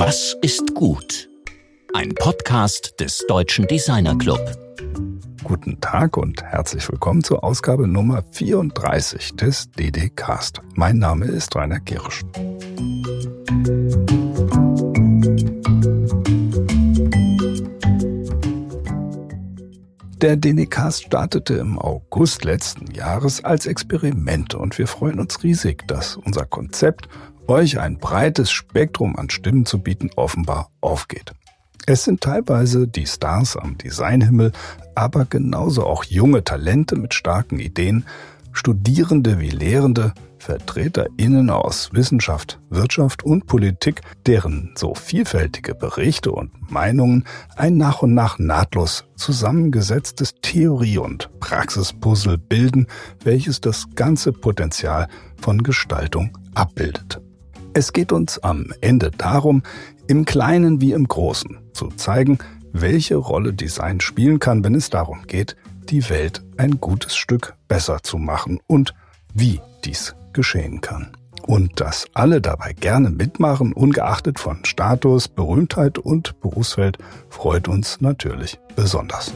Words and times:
Was 0.00 0.36
ist 0.42 0.76
gut? 0.76 1.28
Ein 1.92 2.14
Podcast 2.14 3.00
des 3.00 3.24
Deutschen 3.26 3.66
Designer 3.66 4.16
Club. 4.16 4.38
Guten 5.42 5.80
Tag 5.80 6.16
und 6.16 6.40
herzlich 6.40 6.88
willkommen 6.88 7.24
zur 7.24 7.42
Ausgabe 7.42 7.88
Nummer 7.88 8.22
34 8.30 9.34
des 9.34 9.72
DD 9.72 10.10
Cast. 10.10 10.62
Mein 10.76 10.98
Name 10.98 11.24
ist 11.24 11.56
Rainer 11.56 11.80
Gerisch. 11.80 12.22
Der 20.20 20.36
DDcast 20.36 21.06
startete 21.06 21.54
im 21.54 21.76
August 21.76 22.44
letzten 22.44 22.92
Jahres 22.92 23.42
als 23.42 23.66
Experiment 23.66 24.54
und 24.54 24.78
wir 24.78 24.86
freuen 24.86 25.18
uns 25.18 25.42
riesig, 25.42 25.88
dass 25.88 26.16
unser 26.16 26.44
Konzept, 26.44 27.08
euch 27.48 27.80
ein 27.80 27.98
breites 27.98 28.50
Spektrum 28.50 29.16
an 29.16 29.30
Stimmen 29.30 29.66
zu 29.66 29.80
bieten, 29.80 30.10
offenbar 30.16 30.70
aufgeht. 30.80 31.32
Es 31.86 32.04
sind 32.04 32.20
teilweise 32.20 32.86
die 32.86 33.06
Stars 33.06 33.56
am 33.56 33.78
Designhimmel, 33.78 34.52
aber 34.94 35.24
genauso 35.24 35.86
auch 35.86 36.04
junge 36.04 36.44
Talente 36.44 36.96
mit 36.96 37.14
starken 37.14 37.58
Ideen, 37.58 38.04
Studierende 38.52 39.40
wie 39.40 39.50
Lehrende, 39.50 40.12
VertreterInnen 40.38 41.50
aus 41.50 41.90
Wissenschaft, 41.92 42.58
Wirtschaft 42.70 43.22
und 43.22 43.46
Politik, 43.46 44.02
deren 44.26 44.72
so 44.76 44.94
vielfältige 44.94 45.74
Berichte 45.74 46.32
und 46.32 46.70
Meinungen 46.70 47.24
ein 47.56 47.76
nach 47.76 48.02
und 48.02 48.14
nach 48.14 48.38
nahtlos 48.38 49.04
zusammengesetztes 49.16 50.34
Theorie- 50.42 50.98
und 50.98 51.30
Praxispuzzle 51.40 52.38
bilden, 52.38 52.86
welches 53.24 53.60
das 53.60 53.86
ganze 53.94 54.32
Potenzial 54.32 55.08
von 55.40 55.62
Gestaltung 55.62 56.36
abbildet. 56.54 57.20
Es 57.78 57.92
geht 57.92 58.10
uns 58.10 58.40
am 58.40 58.72
Ende 58.80 59.12
darum, 59.12 59.62
im 60.08 60.24
Kleinen 60.24 60.80
wie 60.80 60.90
im 60.90 61.06
Großen 61.06 61.58
zu 61.72 61.90
zeigen, 61.90 62.38
welche 62.72 63.14
Rolle 63.14 63.52
Design 63.52 64.00
spielen 64.00 64.40
kann, 64.40 64.64
wenn 64.64 64.74
es 64.74 64.90
darum 64.90 65.28
geht, 65.28 65.54
die 65.88 66.10
Welt 66.10 66.42
ein 66.56 66.80
gutes 66.80 67.14
Stück 67.14 67.54
besser 67.68 68.02
zu 68.02 68.18
machen 68.18 68.58
und 68.66 68.94
wie 69.32 69.60
dies 69.84 70.16
geschehen 70.32 70.80
kann. 70.80 71.12
Und 71.46 71.78
dass 71.78 72.08
alle 72.14 72.40
dabei 72.40 72.72
gerne 72.72 73.10
mitmachen, 73.10 73.72
ungeachtet 73.72 74.40
von 74.40 74.64
Status, 74.64 75.28
Berühmtheit 75.28 75.98
und 75.98 76.40
Berufsfeld, 76.40 76.98
freut 77.28 77.68
uns 77.68 78.00
natürlich 78.00 78.58
besonders. 78.74 79.32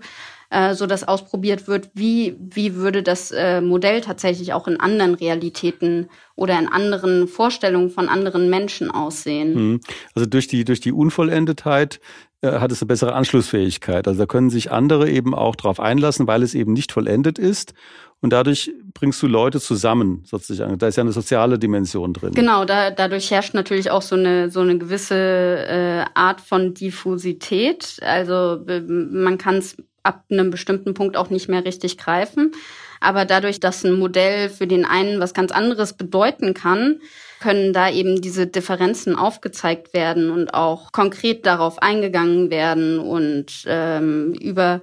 äh, 0.48 0.74
so 0.74 0.86
dass 0.86 1.06
ausprobiert 1.06 1.68
wird, 1.68 1.90
wie, 1.94 2.36
wie 2.40 2.74
würde 2.74 3.02
das 3.02 3.32
äh, 3.32 3.60
Modell 3.60 4.00
tatsächlich 4.00 4.54
auch 4.54 4.66
in 4.66 4.80
anderen 4.80 5.14
Realitäten 5.14 6.08
oder 6.34 6.58
in 6.58 6.68
anderen 6.68 7.28
Vorstellungen 7.28 7.90
von 7.90 8.08
anderen 8.08 8.48
Menschen 8.48 8.90
aussehen. 8.90 9.54
Mhm. 9.54 9.80
Also 10.14 10.26
durch 10.26 10.48
die, 10.48 10.64
durch 10.64 10.80
die 10.80 10.92
Unvollendetheit 10.92 12.00
äh, 12.40 12.52
hat 12.52 12.72
es 12.72 12.80
eine 12.80 12.88
bessere 12.88 13.14
Anschlussfähigkeit. 13.14 14.08
Also 14.08 14.18
da 14.18 14.26
können 14.26 14.48
sich 14.48 14.72
andere 14.72 15.10
eben 15.10 15.34
auch 15.34 15.54
darauf 15.54 15.80
einlassen, 15.80 16.26
weil 16.26 16.42
es 16.42 16.54
eben 16.54 16.72
nicht 16.72 16.92
vollendet 16.92 17.38
ist 17.38 17.74
und 18.22 18.32
dadurch 18.32 18.70
bringst 18.92 19.22
du 19.22 19.26
Leute 19.26 19.60
zusammen, 19.60 20.22
sozusagen. 20.26 20.76
Da 20.78 20.88
ist 20.88 20.96
ja 20.96 21.02
eine 21.02 21.12
soziale 21.12 21.58
Dimension 21.58 22.12
drin. 22.12 22.34
Genau, 22.34 22.64
da, 22.64 22.90
dadurch 22.90 23.30
herrscht 23.30 23.54
natürlich 23.54 23.90
auch 23.90 24.02
so 24.02 24.16
eine, 24.16 24.50
so 24.50 24.60
eine 24.60 24.76
gewisse 24.76 25.14
äh, 25.16 26.04
Art 26.14 26.40
von 26.40 26.74
Diffusität. 26.74 27.96
Also 28.02 28.60
man 28.88 29.38
kann 29.38 29.56
es 29.56 29.76
ab 30.02 30.24
einem 30.30 30.50
bestimmten 30.50 30.94
Punkt 30.94 31.16
auch 31.16 31.30
nicht 31.30 31.48
mehr 31.48 31.64
richtig 31.64 31.96
greifen. 31.96 32.52
Aber 33.00 33.24
dadurch, 33.24 33.60
dass 33.60 33.84
ein 33.84 33.98
Modell 33.98 34.50
für 34.50 34.66
den 34.66 34.84
einen 34.84 35.20
was 35.20 35.32
ganz 35.32 35.52
anderes 35.52 35.94
bedeuten 35.94 36.52
kann, 36.52 37.00
können 37.40 37.72
da 37.72 37.90
eben 37.90 38.20
diese 38.20 38.46
Differenzen 38.46 39.16
aufgezeigt 39.16 39.94
werden 39.94 40.30
und 40.30 40.52
auch 40.52 40.92
konkret 40.92 41.46
darauf 41.46 41.80
eingegangen 41.80 42.50
werden 42.50 42.98
und 42.98 43.64
ähm, 43.66 44.34
über 44.34 44.82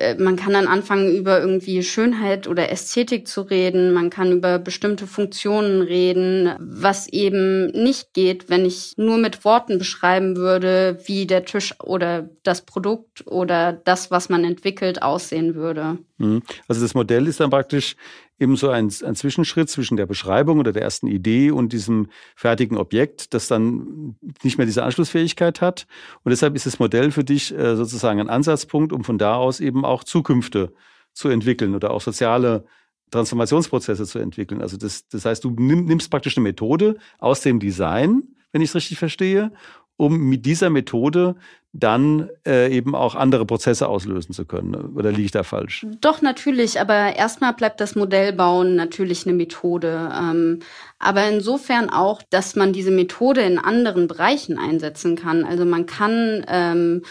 äh, 0.00 0.14
man 0.18 0.36
kann 0.36 0.54
dann 0.54 0.66
anfangen, 0.66 1.14
über 1.14 1.40
irgendwie 1.40 1.82
Schönheit 1.82 2.48
oder 2.48 2.70
Ästhetik 2.70 3.28
zu 3.28 3.42
reden. 3.42 3.92
Man 3.92 4.08
kann 4.08 4.32
über 4.32 4.58
bestimmte 4.58 5.06
Funktionen 5.06 5.82
reden, 5.82 6.54
was 6.58 7.06
eben 7.08 7.66
nicht 7.66 8.14
geht, 8.14 8.48
wenn 8.48 8.64
ich 8.64 8.94
nur 8.96 9.18
mit 9.18 9.44
Worten 9.44 9.78
beschreiben 9.78 10.36
würde, 10.36 10.98
wie 11.04 11.26
der 11.26 11.44
Tisch 11.44 11.74
oder 11.82 12.30
das 12.42 12.62
Produkt 12.62 13.26
oder 13.26 13.74
das, 13.74 14.10
was 14.10 14.30
man 14.30 14.44
entwickelt, 14.44 15.02
aussehen 15.02 15.54
würde. 15.54 15.98
Mhm. 16.16 16.42
Also 16.66 16.80
das 16.80 16.94
Modell 16.94 17.26
ist 17.26 17.40
dann 17.40 17.50
praktisch 17.50 17.96
eben 18.40 18.56
so 18.56 18.70
ein, 18.70 18.90
ein 19.04 19.14
Zwischenschritt 19.14 19.68
zwischen 19.68 19.96
der 19.96 20.06
Beschreibung 20.06 20.58
oder 20.58 20.72
der 20.72 20.82
ersten 20.82 21.06
Idee 21.06 21.50
und 21.50 21.72
diesem 21.72 22.08
fertigen 22.34 22.78
Objekt, 22.78 23.34
das 23.34 23.48
dann 23.48 24.16
nicht 24.42 24.56
mehr 24.56 24.66
diese 24.66 24.82
Anschlussfähigkeit 24.82 25.60
hat. 25.60 25.86
Und 26.24 26.30
deshalb 26.30 26.56
ist 26.56 26.66
das 26.66 26.78
Modell 26.78 27.12
für 27.12 27.22
dich 27.22 27.56
äh, 27.56 27.76
sozusagen 27.76 28.18
ein 28.18 28.30
Ansatzpunkt, 28.30 28.92
um 28.92 29.04
von 29.04 29.18
da 29.18 29.34
aus 29.34 29.60
eben 29.60 29.84
auch 29.84 30.02
Zukünfte 30.02 30.72
zu 31.12 31.28
entwickeln 31.28 31.74
oder 31.74 31.90
auch 31.90 32.00
soziale 32.00 32.64
Transformationsprozesse 33.10 34.06
zu 34.06 34.18
entwickeln. 34.18 34.62
Also 34.62 34.76
das, 34.78 35.06
das 35.08 35.24
heißt, 35.24 35.44
du 35.44 35.50
nimmst 35.50 36.10
praktisch 36.10 36.36
eine 36.36 36.44
Methode 36.44 36.96
aus 37.18 37.42
dem 37.42 37.60
Design, 37.60 38.22
wenn 38.52 38.62
ich 38.62 38.70
es 38.70 38.74
richtig 38.74 38.98
verstehe, 38.98 39.52
um 40.00 40.18
mit 40.18 40.46
dieser 40.46 40.70
Methode 40.70 41.34
dann 41.74 42.30
äh, 42.46 42.74
eben 42.74 42.94
auch 42.94 43.14
andere 43.14 43.44
Prozesse 43.44 43.86
auslösen 43.86 44.32
zu 44.32 44.46
können. 44.46 44.74
Oder 44.96 45.10
liege 45.10 45.24
ich 45.24 45.30
da 45.30 45.42
falsch? 45.42 45.86
Doch, 46.00 46.22
natürlich. 46.22 46.80
Aber 46.80 47.14
erstmal 47.14 47.52
bleibt 47.52 47.80
das 47.80 47.94
Modellbauen 47.94 48.74
natürlich 48.76 49.26
eine 49.26 49.36
Methode. 49.36 50.10
Ähm, 50.18 50.60
aber 50.98 51.28
insofern 51.28 51.90
auch, 51.90 52.22
dass 52.30 52.56
man 52.56 52.72
diese 52.72 52.90
Methode 52.90 53.42
in 53.42 53.58
anderen 53.58 54.08
Bereichen 54.08 54.58
einsetzen 54.58 55.16
kann. 55.16 55.44
Also 55.44 55.66
man 55.66 55.84
kann 55.84 56.44
ähm, 56.48 57.02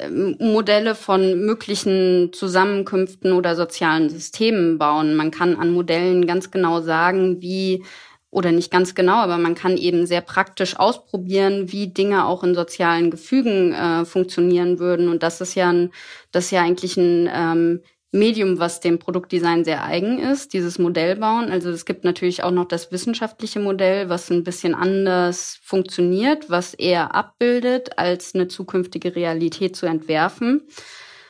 ähm 0.00 0.36
Modelle 0.40 0.96
von 0.96 1.46
möglichen 1.46 2.32
Zusammenkünften 2.32 3.32
oder 3.32 3.54
sozialen 3.54 4.10
Systemen 4.10 4.78
bauen. 4.78 5.14
Man 5.14 5.30
kann 5.30 5.54
an 5.56 5.70
Modellen 5.72 6.26
ganz 6.26 6.50
genau 6.50 6.80
sagen, 6.80 7.40
wie 7.40 7.84
oder 8.32 8.50
nicht 8.50 8.72
ganz 8.72 8.94
genau, 8.94 9.16
aber 9.16 9.36
man 9.36 9.54
kann 9.54 9.76
eben 9.76 10.06
sehr 10.06 10.22
praktisch 10.22 10.76
ausprobieren, 10.76 11.70
wie 11.70 11.88
Dinge 11.88 12.26
auch 12.26 12.42
in 12.42 12.54
sozialen 12.54 13.10
Gefügen 13.10 13.74
äh, 13.74 14.06
funktionieren 14.06 14.78
würden. 14.78 15.08
Und 15.08 15.22
das 15.22 15.42
ist 15.42 15.54
ja 15.54 15.70
ein, 15.70 15.92
das 16.32 16.46
ist 16.46 16.50
ja 16.50 16.62
eigentlich 16.62 16.96
ein 16.96 17.28
ähm, 17.30 17.82
Medium, 18.10 18.58
was 18.58 18.80
dem 18.80 18.98
Produktdesign 18.98 19.64
sehr 19.64 19.84
eigen 19.84 20.18
ist, 20.18 20.54
dieses 20.54 20.78
Modellbauen. 20.78 21.50
Also 21.50 21.68
es 21.68 21.84
gibt 21.84 22.04
natürlich 22.04 22.42
auch 22.42 22.50
noch 22.50 22.66
das 22.66 22.90
wissenschaftliche 22.90 23.60
Modell, 23.60 24.08
was 24.08 24.30
ein 24.30 24.44
bisschen 24.44 24.74
anders 24.74 25.58
funktioniert, 25.62 26.48
was 26.48 26.72
eher 26.72 27.14
abbildet, 27.14 27.98
als 27.98 28.34
eine 28.34 28.48
zukünftige 28.48 29.14
Realität 29.14 29.76
zu 29.76 29.84
entwerfen. 29.84 30.66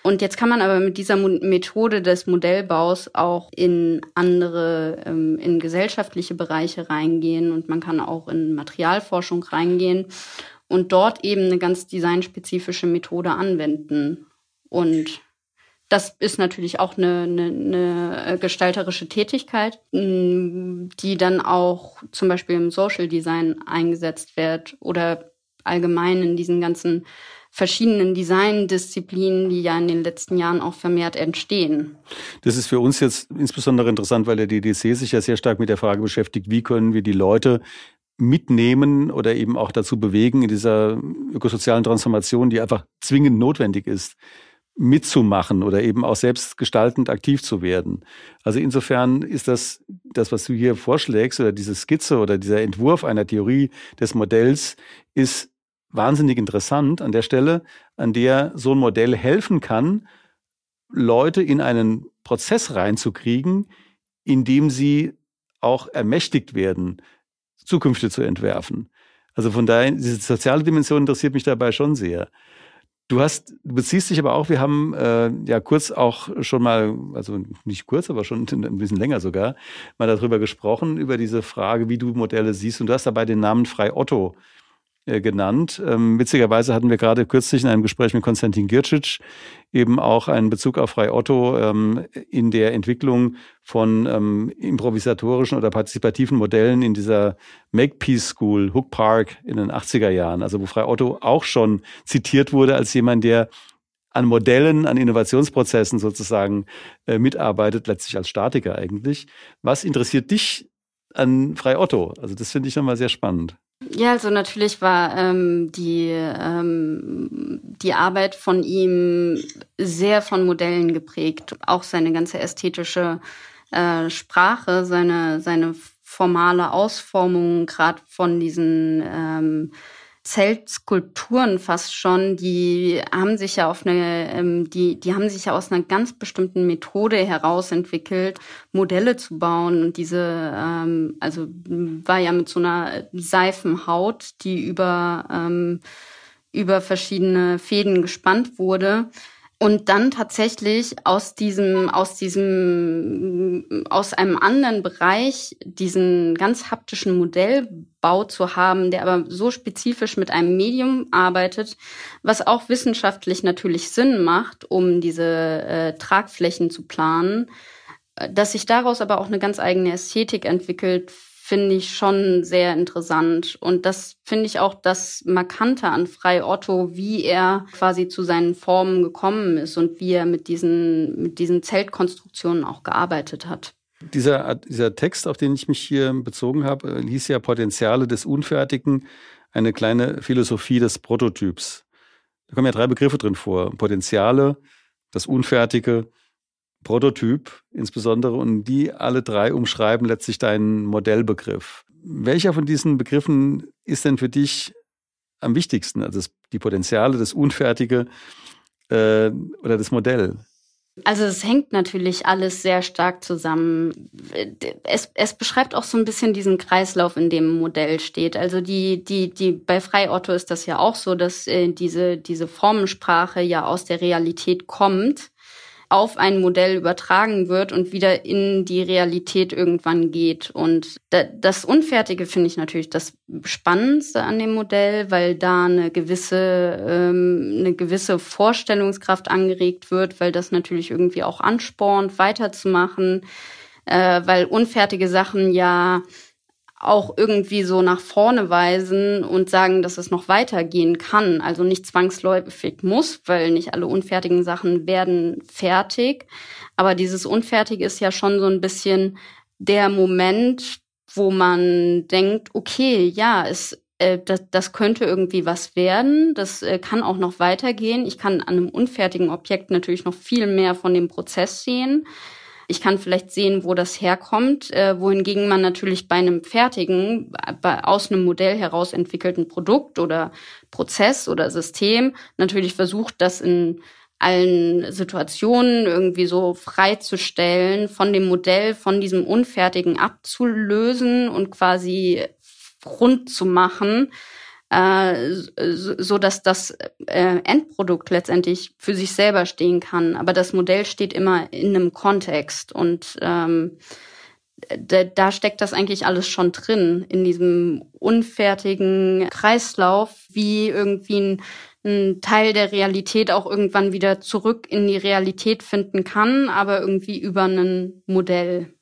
Und 0.02 0.21
jetzt 0.21 0.37
kann 0.37 0.49
man 0.49 0.61
aber 0.62 0.80
mit 0.80 0.99
dieser 0.99 1.16
Methode 1.16 2.02
des 2.02 2.26
Modellbaus 2.26 3.14
auch 3.14 3.50
in 3.54 4.00
andere, 4.14 5.02
ähm, 5.06 5.38
in 5.38 5.61
gesellschaftliche 5.61 6.35
Bereiche 6.35 6.90
reingehen 6.90 7.52
und 7.52 7.68
man 7.68 7.80
kann 7.80 8.00
auch 8.00 8.28
in 8.28 8.54
Materialforschung 8.54 9.44
reingehen 9.44 10.06
und 10.68 10.90
dort 10.90 11.25
eben 11.25 11.42
eine 11.47 11.59
ganz 11.59 11.87
designspezifische 11.87 12.87
Methode 12.87 13.30
anwenden. 13.30 14.26
Und 14.68 15.21
das 15.88 16.16
ist 16.18 16.38
natürlich 16.38 16.80
auch 16.80 16.97
eine, 16.97 17.25
eine, 17.25 18.23
eine 18.25 18.38
gestalterische 18.38 19.09
Tätigkeit, 19.09 19.80
die 19.92 21.16
dann 21.18 21.40
auch 21.42 22.02
zum 22.11 22.28
Beispiel 22.28 22.56
im 22.56 22.71
Social 22.71 23.06
Design 23.06 23.61
eingesetzt 23.66 24.38
wird 24.38 24.76
oder 24.80 25.32
allgemein 25.64 26.23
in 26.23 26.37
diesen 26.37 26.61
ganzen 26.61 27.04
verschiedenen 27.54 28.14
Design-Disziplinen, 28.14 29.50
die 29.50 29.62
ja 29.62 29.76
in 29.76 29.87
den 29.87 30.02
letzten 30.02 30.38
Jahren 30.38 30.62
auch 30.62 30.73
vermehrt 30.73 31.16
entstehen. 31.16 31.97
Das 32.40 32.56
ist 32.56 32.66
für 32.66 32.80
uns 32.80 32.99
jetzt 33.00 33.30
insbesondere 33.30 33.90
interessant, 33.90 34.26
weil 34.26 34.37
der 34.37 34.47
DDC 34.47 34.97
sich 34.97 35.12
ja 35.12 35.21
sehr 35.21 35.37
stark 35.37 35.59
mit 35.61 35.68
der 35.68 35.76
Frage 35.76 36.00
beschäftigt, 36.00 36.50
wie 36.50 36.62
können 36.62 36.94
wir 36.94 37.02
die 37.02 37.12
Leute 37.12 37.61
mitnehmen 38.16 39.11
oder 39.11 39.35
eben 39.35 39.59
auch 39.59 39.71
dazu 39.71 40.00
bewegen, 40.00 40.42
in 40.42 40.49
dieser 40.49 40.99
ökosozialen 41.35 41.85
Transformation, 41.85 42.49
die 42.49 42.61
einfach 42.61 42.87
zwingend 43.02 43.38
notwendig 43.38 43.87
ist, 43.87 44.16
mitzumachen 44.75 45.62
oder 45.62 45.82
eben 45.82 46.06
auch 46.06 46.16
selbst 46.16 46.56
gestaltend 46.56 47.11
aktiv 47.11 47.42
zu 47.42 47.61
werden. 47.61 48.02
Also 48.44 48.61
insofern 48.61 49.21
ist 49.21 49.47
das, 49.47 49.85
das, 50.14 50.32
was 50.32 50.44
du 50.44 50.54
hier 50.54 50.75
vorschlägst 50.75 51.38
oder 51.40 51.52
diese 51.52 51.75
Skizze 51.75 52.16
oder 52.16 52.38
dieser 52.38 52.62
Entwurf 52.62 53.04
einer 53.04 53.26
Theorie 53.26 53.68
des 54.00 54.14
Modells 54.14 54.76
ist 55.14 55.51
wahnsinnig 55.92 56.38
interessant 56.38 57.00
an 57.00 57.12
der 57.12 57.22
Stelle, 57.22 57.62
an 57.96 58.12
der 58.12 58.52
so 58.54 58.75
ein 58.75 58.78
Modell 58.78 59.16
helfen 59.16 59.61
kann, 59.61 60.08
Leute 60.88 61.42
in 61.42 61.61
einen 61.61 62.06
Prozess 62.25 62.75
reinzukriegen, 62.75 63.66
in 64.25 64.44
dem 64.44 64.70
sie 64.70 65.14
auch 65.61 65.88
ermächtigt 65.88 66.54
werden, 66.54 67.00
Zukünfte 67.56 68.11
zu 68.11 68.22
entwerfen. 68.22 68.90
Also 69.34 69.50
von 69.50 69.66
daher, 69.66 69.92
diese 69.92 70.16
soziale 70.16 70.62
Dimension 70.62 71.02
interessiert 71.02 71.34
mich 71.34 71.44
dabei 71.44 71.72
schon 71.72 71.94
sehr. 71.94 72.28
Du 73.08 73.20
hast, 73.20 73.50
du 73.64 73.75
beziehst 73.75 74.11
dich 74.11 74.18
aber 74.18 74.34
auch, 74.34 74.49
wir 74.49 74.61
haben 74.61 74.94
äh, 74.94 75.30
ja 75.46 75.61
kurz 75.61 75.90
auch 75.90 76.30
schon 76.42 76.62
mal, 76.62 76.96
also 77.14 77.42
nicht 77.64 77.87
kurz, 77.87 78.11
aber 78.11 78.25
schon 78.25 78.46
ein 78.52 78.78
bisschen 78.78 78.96
länger 78.96 79.20
sogar, 79.20 79.56
mal 79.99 80.08
darüber 80.08 80.38
gesprochen, 80.38 80.99
über 80.99 81.16
diese 81.16 81.42
Frage, 81.42 81.88
wie 81.88 81.99
du 81.99 82.12
Modelle 82.14 82.54
siehst. 82.54 82.80
Und 82.80 82.87
du 82.88 82.92
hast 82.92 83.06
dabei 83.06 83.25
den 83.25 83.40
Namen 83.40 83.66
Frei 83.66 83.94
Otto 83.94 84.34
genannt. 85.06 85.82
Ähm, 85.85 86.18
witzigerweise 86.18 86.73
hatten 86.73 86.88
wir 86.88 86.97
gerade 86.97 87.26
kürzlich 87.26 87.62
in 87.62 87.68
einem 87.68 87.82
Gespräch 87.82 88.14
mit 88.14 88.23
Konstantin 88.23 88.68
Gircic 88.68 89.18
eben 89.73 89.99
auch 89.99 90.28
einen 90.28 90.49
Bezug 90.49 90.78
auf 90.78 90.90
Frei 90.90 91.11
Otto 91.11 91.59
ähm, 91.59 92.06
in 92.30 92.50
der 92.50 92.73
Entwicklung 92.73 93.37
von 93.62 94.06
ähm, 94.06 94.52
improvisatorischen 94.59 95.59
oder 95.59 95.71
partizipativen 95.71 96.38
Modellen 96.38 96.82
in 96.82 96.94
dieser 96.94 97.37
Makepeace 97.73 98.28
School, 98.28 98.73
Hook 98.75 98.90
Park 98.90 99.38
in 99.44 99.56
den 99.56 99.73
80er 99.73 100.11
Jahren, 100.11 100.42
also 100.42 100.61
wo 100.61 100.66
Frei 100.66 100.85
Otto 100.85 101.18
auch 101.21 101.44
schon 101.44 101.82
zitiert 102.04 102.52
wurde 102.52 102.76
als 102.76 102.94
jemand, 102.94 103.25
der 103.25 103.49
an 104.11 104.26
Modellen, 104.26 104.87
an 104.87 104.99
Innovationsprozessen 104.99 105.99
sozusagen 105.99 106.66
äh, 107.06 107.18
mitarbeitet, 107.18 107.87
letztlich 107.87 108.16
als 108.16 108.28
Statiker 108.28 108.76
eigentlich. 108.76 109.26
Was 109.62 109.85
interessiert 109.85 110.30
dich 110.30 110.71
an 111.14 111.56
Frei 111.56 111.78
Otto? 111.78 112.12
Also 112.21 112.35
das 112.35 112.52
finde 112.52 112.68
ich 112.68 112.76
nochmal 112.76 112.97
sehr 112.97 113.09
spannend. 113.09 113.56
Ja, 113.90 114.12
also 114.12 114.30
natürlich 114.30 114.80
war 114.80 115.16
ähm, 115.16 115.72
die, 115.72 116.08
ähm, 116.10 117.60
die 117.62 117.94
Arbeit 117.94 118.34
von 118.34 118.62
ihm 118.62 119.42
sehr 119.78 120.22
von 120.22 120.46
Modellen 120.46 120.94
geprägt. 120.94 121.56
Auch 121.66 121.82
seine 121.82 122.12
ganze 122.12 122.38
ästhetische 122.38 123.20
äh, 123.70 124.08
Sprache, 124.10 124.84
seine, 124.84 125.40
seine 125.40 125.74
formale 126.02 126.72
Ausformung, 126.72 127.66
gerade 127.66 128.02
von 128.06 128.38
diesen 128.38 129.02
ähm, 129.04 129.72
Zeltskulpturen 130.24 131.58
fast 131.58 131.96
schon, 131.96 132.36
die 132.36 133.02
haben 133.12 133.36
sich 133.38 133.56
ja 133.56 133.68
auf 133.68 133.84
eine, 133.84 134.32
ähm, 134.32 134.70
die, 134.70 135.00
die 135.00 135.14
haben 135.14 135.28
sich 135.28 135.46
ja 135.46 135.52
aus 135.52 135.72
einer 135.72 135.82
ganz 135.82 136.12
bestimmten 136.12 136.66
Methode 136.66 137.16
heraus 137.16 137.72
entwickelt, 137.72 138.38
Modelle 138.72 139.16
zu 139.16 139.38
bauen. 139.38 139.82
Und 139.82 139.96
diese, 139.96 140.52
ähm, 140.56 141.16
also 141.18 141.48
war 141.48 142.18
ja 142.18 142.30
mit 142.30 142.48
so 142.48 142.60
einer 142.60 143.08
Seifenhaut, 143.12 144.30
die 144.42 144.64
über, 144.64 145.26
ähm, 145.30 145.80
über 146.52 146.80
verschiedene 146.80 147.58
Fäden 147.58 148.00
gespannt 148.00 148.58
wurde 148.58 149.10
und 149.62 149.88
dann 149.88 150.11
tatsächlich 150.11 150.97
aus 151.04 151.37
diesem, 151.37 151.88
aus 151.88 152.16
diesem, 152.16 153.85
aus 153.88 154.12
einem 154.12 154.37
anderen 154.37 154.83
Bereich 154.83 155.57
diesen 155.64 156.35
ganz 156.35 156.73
haptischen 156.73 157.16
Modellbau 157.16 158.25
zu 158.25 158.57
haben, 158.57 158.90
der 158.90 159.07
aber 159.07 159.31
so 159.31 159.52
spezifisch 159.52 160.16
mit 160.16 160.33
einem 160.33 160.57
Medium 160.57 161.07
arbeitet, 161.12 161.76
was 162.25 162.45
auch 162.45 162.69
wissenschaftlich 162.69 163.45
natürlich 163.45 163.90
Sinn 163.90 164.25
macht, 164.25 164.69
um 164.69 165.00
diese 165.00 165.23
äh, 165.23 165.97
Tragflächen 165.97 166.69
zu 166.69 166.88
planen, 166.88 167.49
äh, 168.16 168.33
dass 168.33 168.50
sich 168.52 168.66
daraus 168.66 169.00
aber 169.00 169.21
auch 169.21 169.28
eine 169.28 169.38
ganz 169.38 169.61
eigene 169.61 169.92
Ästhetik 169.92 170.45
entwickelt, 170.45 171.12
finde 171.44 171.75
ich 171.75 171.96
schon 171.96 172.44
sehr 172.44 172.72
interessant. 172.72 173.58
Und 173.61 173.84
das 173.84 174.16
finde 174.22 174.46
ich 174.46 174.61
auch 174.61 174.76
das 174.76 175.25
Markante 175.26 175.88
an 175.88 176.06
Frei 176.06 176.44
Otto, 176.44 176.94
wie 176.94 177.25
er 177.25 177.66
quasi 177.72 178.06
zu 178.06 178.22
seinen 178.22 178.54
Formen 178.54 179.02
gekommen 179.02 179.56
ist 179.56 179.76
und 179.76 179.99
wie 179.99 180.12
er 180.12 180.25
mit 180.25 180.46
diesen, 180.46 181.20
mit 181.20 181.40
diesen 181.40 181.64
Zeltkonstruktionen 181.64 182.62
auch 182.62 182.84
gearbeitet 182.84 183.46
hat. 183.46 183.75
Dieser, 184.14 184.54
dieser 184.54 184.94
Text, 184.94 185.26
auf 185.26 185.37
den 185.37 185.52
ich 185.54 185.66
mich 185.66 185.80
hier 185.80 186.12
bezogen 186.14 186.62
habe, 186.62 187.00
äh, 187.00 187.02
hieß 187.02 187.26
ja 187.26 187.40
Potenziale 187.40 188.06
des 188.06 188.25
Unfertigen, 188.25 189.08
eine 189.50 189.72
kleine 189.72 190.22
Philosophie 190.22 190.78
des 190.78 191.00
Prototyps. 191.00 191.84
Da 192.46 192.54
kommen 192.54 192.66
ja 192.66 192.72
drei 192.72 192.87
Begriffe 192.87 193.18
drin 193.18 193.34
vor. 193.34 193.76
Potenziale, 193.76 194.58
das 195.11 195.26
Unfertige 195.26 196.08
Prototyp 196.82 197.62
insbesondere 197.72 198.34
und 198.34 198.64
die 198.64 198.92
alle 198.92 199.22
drei 199.22 199.52
umschreiben 199.54 200.06
letztlich 200.06 200.38
deinen 200.38 200.84
Modellbegriff. 200.84 201.84
Welcher 202.04 202.52
von 202.52 202.66
diesen 202.66 202.98
Begriffen 202.98 203.66
ist 203.84 204.04
denn 204.04 204.18
für 204.18 204.28
dich 204.28 204.72
am 205.40 205.54
wichtigsten? 205.54 206.02
Also 206.02 206.18
das, 206.18 206.30
die 206.52 206.58
Potenziale, 206.58 207.18
das 207.18 207.32
Unfertige 207.32 208.06
äh, 208.88 209.30
oder 209.62 209.78
das 209.78 209.90
Modell? 209.90 210.36
Also 211.04 211.24
es 211.24 211.42
hängt 211.42 211.72
natürlich 211.72 212.26
alles 212.26 212.60
sehr 212.60 212.82
stark 212.82 213.24
zusammen. 213.24 214.10
Es, 214.84 215.10
es 215.14 215.32
beschreibt 215.32 215.74
auch 215.74 215.84
so 215.84 215.96
ein 215.96 216.04
bisschen 216.04 216.34
diesen 216.34 216.58
Kreislauf, 216.58 217.16
in 217.16 217.30
dem 217.30 217.58
Modell 217.58 217.98
steht. 217.98 218.36
Also 218.36 218.60
die, 218.60 219.02
die, 219.02 219.30
die, 219.30 219.52
bei 219.52 219.80
Frei 219.80 220.10
Otto 220.10 220.32
ist 220.32 220.50
das 220.50 220.66
ja 220.66 220.78
auch 220.78 220.94
so, 220.94 221.14
dass 221.14 221.46
äh, 221.46 221.68
diese, 221.68 222.18
diese 222.18 222.46
Formensprache 222.46 223.40
ja 223.40 223.64
aus 223.64 223.86
der 223.86 224.02
Realität 224.02 224.66
kommt 224.66 225.31
auf 225.92 226.16
ein 226.16 226.40
Modell 226.40 226.76
übertragen 226.76 227.49
wird 227.49 227.70
und 227.70 227.92
wieder 227.92 228.25
in 228.25 228.64
die 228.64 228.80
Realität 228.80 229.52
irgendwann 229.52 230.11
geht. 230.11 230.50
Und 230.50 230.96
das 231.11 231.66
Unfertige 231.66 232.25
finde 232.25 232.46
ich 232.46 232.56
natürlich 232.56 232.88
das 232.88 233.12
Spannendste 233.44 234.22
an 234.22 234.38
dem 234.38 234.54
Modell, 234.54 235.11
weil 235.11 235.34
da 235.34 235.66
eine 235.66 235.90
gewisse, 235.90 236.82
ähm, 236.88 237.56
eine 237.58 237.75
gewisse 237.75 238.18
Vorstellungskraft 238.18 239.30
angeregt 239.30 239.90
wird, 239.90 240.18
weil 240.18 240.32
das 240.32 240.50
natürlich 240.50 240.90
irgendwie 240.90 241.22
auch 241.25 241.40
anspornt, 241.40 242.18
weiterzumachen, 242.18 243.26
äh, 243.84 244.22
weil 244.25 244.46
unfertige 244.46 245.08
Sachen 245.08 245.52
ja 245.52 246.02
auch 246.82 247.14
irgendwie 247.16 247.62
so 247.62 247.80
nach 247.80 248.00
vorne 248.00 248.50
weisen 248.50 249.22
und 249.22 249.48
sagen, 249.48 249.82
dass 249.82 249.98
es 249.98 250.10
noch 250.10 250.26
weitergehen 250.26 250.98
kann. 250.98 251.40
Also 251.40 251.62
nicht 251.62 251.86
zwangsläufig 251.86 252.82
muss, 252.82 253.22
weil 253.26 253.52
nicht 253.52 253.72
alle 253.72 253.86
unfertigen 253.86 254.42
Sachen 254.42 254.86
werden 254.86 255.42
fertig. 255.46 256.26
Aber 256.76 256.96
dieses 256.96 257.24
Unfertig 257.24 257.80
ist 257.80 258.00
ja 258.00 258.10
schon 258.10 258.40
so 258.40 258.46
ein 258.46 258.60
bisschen 258.60 259.16
der 259.58 259.88
Moment, 259.88 260.80
wo 261.14 261.30
man 261.30 262.08
denkt, 262.08 262.48
okay, 262.52 263.06
ja, 263.06 263.46
es, 263.46 263.80
äh, 263.98 264.18
das, 264.18 264.50
das 264.50 264.72
könnte 264.72 265.04
irgendwie 265.04 265.46
was 265.46 265.76
werden, 265.76 266.34
das 266.34 266.62
äh, 266.62 266.80
kann 266.80 267.04
auch 267.04 267.16
noch 267.16 267.38
weitergehen. 267.38 268.04
Ich 268.06 268.18
kann 268.18 268.40
an 268.40 268.56
einem 268.56 268.68
unfertigen 268.68 269.30
Objekt 269.30 269.70
natürlich 269.70 270.04
noch 270.04 270.14
viel 270.14 270.48
mehr 270.48 270.74
von 270.74 270.94
dem 270.94 271.06
Prozess 271.06 271.62
sehen. 271.62 272.06
Ich 272.72 272.80
kann 272.80 272.96
vielleicht 272.96 273.30
sehen, 273.30 273.64
wo 273.64 273.74
das 273.74 274.00
herkommt, 274.00 274.70
äh, 274.70 274.98
wohingegen 274.98 275.46
man 275.46 275.60
natürlich 275.60 276.08
bei 276.08 276.16
einem 276.16 276.42
fertigen, 276.42 277.30
bei, 277.60 277.84
aus 277.84 278.10
einem 278.10 278.24
Modell 278.24 278.56
heraus 278.56 278.94
entwickelten 278.94 279.46
Produkt 279.46 279.98
oder 279.98 280.32
Prozess 280.70 281.28
oder 281.28 281.50
System 281.50 282.16
natürlich 282.38 282.72
versucht, 282.72 283.16
das 283.18 283.42
in 283.42 283.82
allen 284.18 284.90
Situationen 284.90 285.84
irgendwie 285.84 286.24
so 286.24 286.54
freizustellen, 286.54 287.90
von 287.90 288.10
dem 288.14 288.24
Modell, 288.24 288.74
von 288.74 289.02
diesem 289.02 289.26
Unfertigen 289.26 289.98
abzulösen 289.98 291.28
und 291.28 291.50
quasi 291.50 292.22
rund 292.86 293.28
zu 293.28 293.44
machen, 293.44 294.10
äh, 294.72 295.34
so 295.98 296.16
dass 296.16 296.42
das 296.42 296.70
äh, 297.06 297.40
Endprodukt 297.44 298.08
letztendlich 298.08 298.74
für 298.78 298.94
sich 298.94 299.12
selber 299.12 299.44
stehen 299.44 299.80
kann. 299.80 300.16
Aber 300.16 300.32
das 300.32 300.54
Modell 300.54 300.86
steht 300.86 301.12
immer 301.12 301.52
in 301.52 301.76
einem 301.76 301.92
Kontext 301.92 302.72
und 302.72 303.18
ähm, 303.20 303.78
da, 304.78 305.32
steckt 305.32 305.60
das 305.60 305.74
eigentlich 305.74 306.06
alles 306.06 306.26
schon 306.28 306.52
drin 306.52 307.04
in 307.08 307.24
diesem 307.24 307.82
unfertigen 307.98 309.28
Kreislauf, 309.30 310.14
wie 310.30 310.68
irgendwie 310.68 311.20
ein, 311.20 311.42
ein 311.84 312.20
Teil 312.22 312.52
der 312.52 312.72
Realität 312.72 313.30
auch 313.30 313.44
irgendwann 313.44 313.92
wieder 313.92 314.20
zurück 314.20 314.66
in 314.70 314.86
die 314.86 314.96
Realität 314.96 315.62
finden 315.62 316.04
kann, 316.04 316.48
aber 316.48 316.80
irgendwie 316.80 317.20
über 317.20 317.42
ein 317.42 318.02
Modell. 318.06 318.72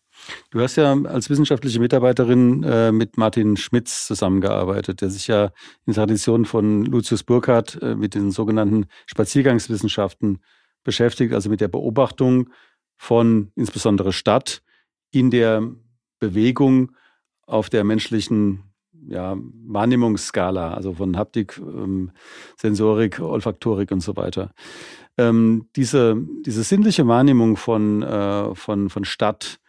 Du 0.50 0.60
hast 0.60 0.76
ja 0.76 0.92
als 1.04 1.30
wissenschaftliche 1.30 1.80
Mitarbeiterin 1.80 2.62
äh, 2.62 2.92
mit 2.92 3.16
Martin 3.16 3.56
Schmitz 3.56 4.06
zusammengearbeitet, 4.06 5.00
der 5.00 5.10
sich 5.10 5.26
ja 5.26 5.52
in 5.86 5.94
Tradition 5.94 6.44
von 6.44 6.84
Lucius 6.84 7.22
Burkhardt 7.22 7.80
äh, 7.82 7.94
mit 7.94 8.14
den 8.14 8.30
sogenannten 8.30 8.86
Spaziergangswissenschaften 9.06 10.38
beschäftigt, 10.82 11.34
also 11.34 11.50
mit 11.50 11.60
der 11.60 11.68
Beobachtung 11.68 12.50
von 12.96 13.52
insbesondere 13.54 14.12
Stadt 14.12 14.62
in 15.10 15.30
der 15.30 15.62
Bewegung 16.18 16.92
auf 17.46 17.70
der 17.70 17.84
menschlichen 17.84 18.70
ja, 19.06 19.36
Wahrnehmungsskala, 19.66 20.74
also 20.74 20.94
von 20.94 21.16
Haptik, 21.16 21.58
ähm, 21.58 22.12
Sensorik, 22.56 23.20
Olfaktorik 23.20 23.90
und 23.90 24.00
so 24.00 24.16
weiter. 24.16 24.52
Ähm, 25.16 25.68
diese, 25.76 26.16
diese 26.46 26.62
sinnliche 26.62 27.06
Wahrnehmung 27.06 27.56
von, 27.56 28.02
äh, 28.02 28.54
von, 28.54 28.90
von 28.90 29.04
Stadt, 29.04 29.60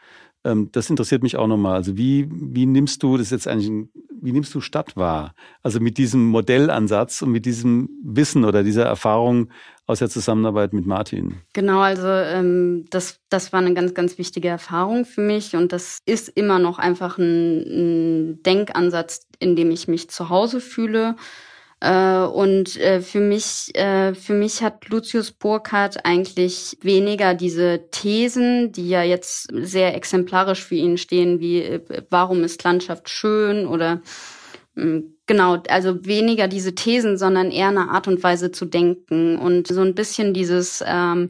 das 0.44 0.90
interessiert 0.90 1.22
mich 1.22 1.38
auch 1.38 1.48
nochmal. 1.48 1.76
Also 1.76 1.98
wie, 1.98 2.28
wie 2.32 2.66
nimmst 2.66 3.04
du 3.04 3.18
das 3.18 3.30
jetzt 3.30 3.48
eigentlich, 3.48 3.88
wie 4.22 4.32
nimmst 4.32 4.54
du 4.56 4.62
Stadt 4.62 4.98
wahr? 4.98 5.36
Also 5.62 5.80
mit 5.80 5.98
diesem 5.98 6.28
Modellansatz 6.28 7.22
und 7.22 7.32
mit 7.32 7.46
diesem 7.46 7.90
Wissen 8.04 8.44
oder 8.44 8.64
dieser 8.64 8.86
Erfahrung 8.86 9.50
aus 9.86 10.00
der 10.00 10.10
Zusammenarbeit 10.10 10.74
mit 10.74 10.86
Martin. 10.86 11.42
Genau, 11.54 11.80
also 11.80 12.08
ähm, 12.08 12.86
das, 12.90 13.20
das 13.30 13.54
war 13.54 13.60
eine 13.60 13.74
ganz, 13.74 13.94
ganz 13.94 14.18
wichtige 14.18 14.48
Erfahrung 14.48 15.06
für 15.06 15.22
mich 15.22 15.56
und 15.56 15.74
das 15.74 16.00
ist 16.06 16.30
immer 16.30 16.60
noch 16.60 16.80
einfach 16.80 17.18
ein, 17.18 17.62
ein 18.38 18.44
Denkansatz, 18.44 19.28
in 19.40 19.56
dem 19.56 19.70
ich 19.70 19.88
mich 19.88 20.10
zu 20.10 20.30
Hause 20.30 20.62
fühle. 20.62 21.16
Äh, 21.82 22.26
und 22.26 22.78
äh, 22.78 23.02
für 23.02 23.20
mich, 23.20 23.76
äh, 23.76 24.14
für 24.14 24.34
mich 24.34 24.62
hat 24.62 24.88
Lucius 24.90 25.32
Burkhardt 25.32 26.06
eigentlich 26.06 26.78
weniger 26.82 27.34
diese 27.34 27.90
Thesen, 27.90 28.72
die 28.72 28.88
ja 28.88 29.02
jetzt 29.02 29.48
sehr 29.52 29.96
exemplarisch 29.96 30.64
für 30.64 30.76
ihn 30.76 30.98
stehen, 30.98 31.40
wie 31.40 31.80
warum 32.12 32.44
ist 32.44 32.64
Landschaft 32.64 33.10
schön 33.10 33.66
oder 33.68 34.02
hm, 34.76 35.16
Genau, 35.28 35.58
also 35.70 36.06
weniger 36.06 36.50
diese 36.50 36.76
Thesen, 36.76 37.18
sondern 37.18 37.52
eher 37.52 37.70
eine 37.70 37.90
Art 37.90 38.08
und 38.10 38.22
Weise 38.22 38.52
zu 38.52 38.66
denken 38.66 39.38
und 39.38 39.68
so 39.68 39.80
ein 39.80 39.96
bisschen 39.96 40.34
dieses 40.34 40.84
ähm, 40.86 41.30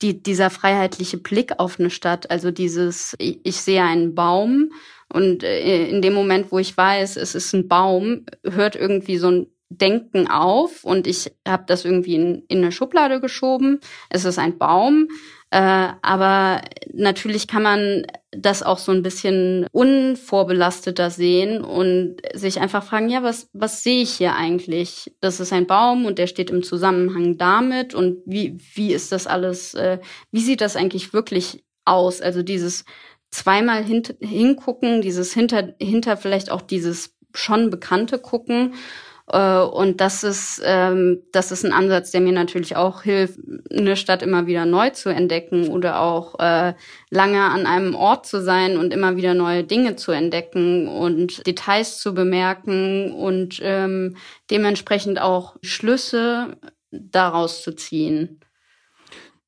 die, 0.00 0.22
dieser 0.22 0.48
freiheitliche 0.48 1.18
Blick 1.18 1.58
auf 1.58 1.78
eine 1.78 1.90
Stadt, 1.90 2.30
also 2.30 2.50
dieses 2.50 3.14
ich, 3.18 3.40
ich 3.44 3.56
sehe 3.60 3.82
einen 3.82 4.14
Baum 4.14 4.72
und 5.12 5.42
in 5.42 6.00
dem 6.00 6.14
Moment, 6.14 6.50
wo 6.50 6.58
ich 6.58 6.74
weiß, 6.74 7.16
es 7.18 7.34
ist 7.34 7.52
ein 7.52 7.68
Baum, 7.68 8.24
hört 8.42 8.74
irgendwie 8.74 9.18
so 9.18 9.30
ein 9.30 9.46
Denken 9.78 10.28
auf 10.28 10.84
und 10.84 11.06
ich 11.06 11.32
habe 11.46 11.64
das 11.66 11.84
irgendwie 11.84 12.14
in, 12.14 12.44
in 12.48 12.58
eine 12.58 12.72
Schublade 12.72 13.20
geschoben. 13.20 13.80
Es 14.10 14.24
ist 14.24 14.38
ein 14.38 14.58
Baum, 14.58 15.08
äh, 15.50 15.88
aber 16.00 16.62
natürlich 16.92 17.46
kann 17.46 17.62
man 17.62 18.06
das 18.30 18.62
auch 18.62 18.78
so 18.78 18.90
ein 18.90 19.02
bisschen 19.02 19.66
unvorbelasteter 19.70 21.10
sehen 21.10 21.60
und 21.62 22.16
sich 22.32 22.60
einfach 22.60 22.82
fragen, 22.82 23.10
ja, 23.10 23.22
was, 23.22 23.50
was 23.52 23.82
sehe 23.82 24.02
ich 24.02 24.12
hier 24.12 24.34
eigentlich? 24.34 25.14
Das 25.20 25.40
ist 25.40 25.52
ein 25.52 25.66
Baum 25.66 26.06
und 26.06 26.18
der 26.18 26.26
steht 26.26 26.50
im 26.50 26.62
Zusammenhang 26.62 27.36
damit 27.36 27.94
und 27.94 28.18
wie, 28.24 28.56
wie 28.74 28.94
ist 28.94 29.12
das 29.12 29.26
alles, 29.26 29.74
äh, 29.74 29.98
wie 30.30 30.40
sieht 30.40 30.62
das 30.62 30.76
eigentlich 30.76 31.12
wirklich 31.12 31.64
aus? 31.84 32.22
Also 32.22 32.42
dieses 32.42 32.86
zweimal 33.30 33.84
hin, 33.84 34.02
hingucken, 34.20 35.02
dieses 35.02 35.34
hinter, 35.34 35.74
hinter 35.80 36.16
vielleicht 36.16 36.50
auch 36.50 36.62
dieses 36.62 37.14
schon 37.34 37.68
Bekannte 37.70 38.18
gucken 38.18 38.74
und 39.38 40.00
das 40.02 40.24
ist, 40.24 40.60
ähm, 40.62 41.22
das 41.32 41.52
ist 41.52 41.64
ein 41.64 41.72
Ansatz, 41.72 42.10
der 42.10 42.20
mir 42.20 42.32
natürlich 42.32 42.76
auch 42.76 43.02
hilft, 43.02 43.38
eine 43.70 43.96
Stadt 43.96 44.22
immer 44.22 44.46
wieder 44.46 44.66
neu 44.66 44.90
zu 44.90 45.08
entdecken 45.08 45.68
oder 45.68 46.00
auch 46.00 46.38
äh, 46.38 46.74
lange 47.10 47.40
an 47.40 47.66
einem 47.66 47.94
Ort 47.94 48.26
zu 48.26 48.42
sein 48.42 48.76
und 48.76 48.92
immer 48.92 49.16
wieder 49.16 49.32
neue 49.32 49.64
Dinge 49.64 49.96
zu 49.96 50.12
entdecken 50.12 50.86
und 50.86 51.46
Details 51.46 51.98
zu 51.98 52.12
bemerken 52.12 53.12
und 53.12 53.58
ähm, 53.62 54.16
dementsprechend 54.50 55.18
auch 55.20 55.56
Schlüsse 55.62 56.58
daraus 56.90 57.62
zu 57.62 57.74
ziehen. 57.74 58.40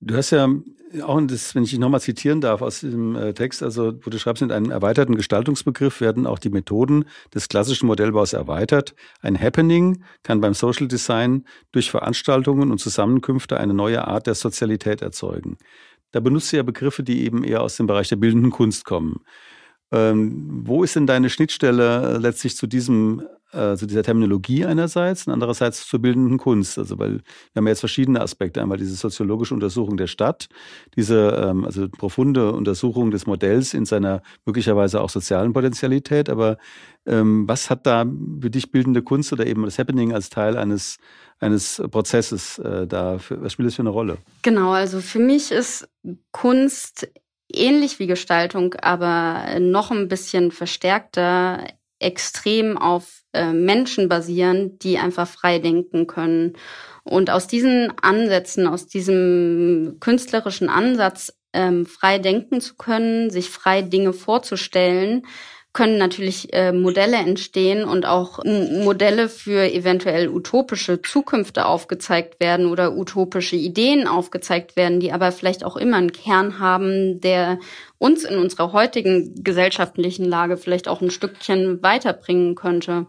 Du 0.07 0.15
hast 0.17 0.33
ja 0.33 0.47
auch 1.03 1.21
das, 1.23 1.55
wenn 1.55 1.65
ich 1.65 1.71
dich 1.71 1.79
nochmal 1.79 2.01
zitieren 2.01 2.43
darf 2.43 2.61
aus 2.61 2.81
diesem 2.81 3.17
äh, 3.17 3.33
Text, 3.33 3.63
also 3.63 3.95
wo 4.03 4.11
du 4.11 4.19
schreibst, 4.19 4.43
mit 4.43 4.53
einem 4.53 4.71
erweiterten 4.71 5.17
Gestaltungsbegriff 5.17 6.03
werden 6.03 6.27
auch 6.27 6.39
die 6.39 6.51
Methoden 6.51 7.07
des 7.35 7.49
klassischen 7.49 7.87
Modellbaus 7.87 8.35
erweitert. 8.35 8.95
Ein 9.23 9.41
Happening 9.41 10.05
kann 10.23 10.43
beim 10.43 10.53
Social 10.53 10.87
Design 10.87 11.47
durch 11.73 11.91
Veranstaltungen 11.91 12.71
und 12.71 12.79
Zusammenkünfte 12.79 13.57
eine 13.59 13.73
neue 13.73 14.07
Art 14.07 14.27
der 14.27 14.35
Sozialität 14.35 15.01
erzeugen. 15.01 15.57
Da 16.13 16.21
benutzt 16.21 16.53
du 16.53 16.59
ja 16.59 16.63
Begriffe, 16.63 17.03
die 17.03 17.25
eben 17.25 17.43
eher 17.43 17.63
aus 17.63 17.77
dem 17.77 17.87
Bereich 17.87 18.09
der 18.11 18.17
bildenden 18.17 18.51
Kunst 18.51 18.85
kommen. 18.85 19.25
Ähm, 19.91 20.63
wo 20.67 20.85
ist 20.85 20.97
denn 20.97 21.07
deine 21.07 21.31
Schnittstelle 21.31 22.19
letztlich 22.19 22.57
zu 22.57 22.67
diesem 22.67 23.23
äh, 23.55 23.77
zu 23.77 23.87
dieser 23.87 24.03
Terminologie 24.03 24.65
einerseits 24.65 25.27
und 25.27 25.33
andererseits 25.33 25.87
zur 25.87 26.01
bildenden 26.01 26.39
Kunst. 26.39 26.79
Also 26.79 26.99
weil 26.99 27.19
wir 27.19 27.23
haben 27.57 27.67
jetzt 27.67 27.81
verschiedene 27.81 28.21
Aspekte. 28.21 28.61
Einmal 28.61 28.79
diese 28.79 28.95
soziologische 28.95 29.55
Untersuchung 29.55 29.97
der 29.97 30.07
Stadt, 30.07 30.49
diese 30.97 31.29
ähm, 31.31 31.65
also 31.65 31.89
profunde 31.89 32.53
Untersuchung 32.53 33.11
des 33.11 33.27
Modells 33.27 33.75
in 33.75 33.85
seiner 33.85 34.23
möglicherweise 34.45 35.01
auch 35.01 35.11
sozialen 35.11 35.53
Potentialität. 35.53 36.29
Aber 36.29 36.59
ähm, 37.07 37.47
was 37.47 37.71
hat 37.71 37.87
da 37.87 38.05
für 38.41 38.51
dich 38.51 38.71
bildende 38.71 39.03
Kunst 39.03 39.33
oder 39.33 39.47
eben 39.47 39.65
das 39.65 39.79
Happening 39.79 40.13
als 40.13 40.31
Teil 40.31 40.57
eines 40.57 40.99
eines 41.41 41.83
Prozesses 41.91 42.59
äh, 42.59 42.87
da? 42.87 43.19
Für, 43.19 43.43
was 43.43 43.53
spielt 43.53 43.69
das 43.69 43.75
für 43.75 43.83
eine 43.83 43.91
Rolle? 43.91 44.19
Genau, 44.43 44.73
also 44.73 45.01
für 45.01 45.19
mich 45.19 45.53
ist 45.53 45.89
Kunst 46.33 47.09
ähnlich 47.53 47.99
wie 47.99 48.07
Gestaltung, 48.07 48.75
aber 48.75 49.59
noch 49.61 49.91
ein 49.91 50.09
bisschen 50.09 50.51
verstärkter 50.51 51.67
extrem 51.99 52.77
auf 52.79 53.23
äh, 53.33 53.53
Menschen 53.53 54.09
basieren, 54.09 54.79
die 54.79 54.99
einfach 54.99 55.29
frei 55.29 55.59
denken 55.59 56.07
können. 56.07 56.55
Und 57.05 57.31
aus 57.31 57.47
diesen 57.47 57.93
Ansätzen, 58.01 58.67
aus 58.67 58.87
diesem 58.87 59.99
künstlerischen 60.01 60.69
Ansatz, 60.69 61.33
ähm, 61.53 61.87
frei 61.87 62.19
denken 62.19 62.61
zu 62.61 62.75
können, 62.75 63.31
sich 63.31 63.51
frei 63.51 63.83
Dinge 63.83 64.13
vorzustellen, 64.13 65.23
können 65.75 65.99
natürlich 65.99 66.53
äh, 66.53 66.73
Modelle 66.73 67.17
entstehen 67.17 67.85
und 67.85 68.07
auch 68.07 68.45
Modelle 68.45 69.29
für 69.29 69.73
eventuell 69.73 70.29
utopische 70.29 71.03
Zukünfte 71.03 71.67
aufgezeigt 71.67 72.39
werden 72.39 72.67
oder 72.67 72.97
utopische 72.97 73.57
Ideen 73.57 74.07
aufgezeigt 74.07 74.77
werden, 74.77 75.01
die 75.01 75.13
aber 75.13 75.33
vielleicht 75.33 75.65
auch 75.65 75.77
immer 75.77 75.97
einen 75.97 76.13
Kern 76.13 76.61
haben, 76.61 77.21
der 77.21 77.59
uns 78.05 78.25
in 78.25 78.39
unserer 78.39 78.73
heutigen 78.73 79.43
gesellschaftlichen 79.43 80.25
Lage 80.25 80.57
vielleicht 80.57 80.89
auch 80.89 81.01
ein 81.01 81.11
Stückchen 81.11 81.83
weiterbringen 81.83 82.55
könnte 82.55 83.07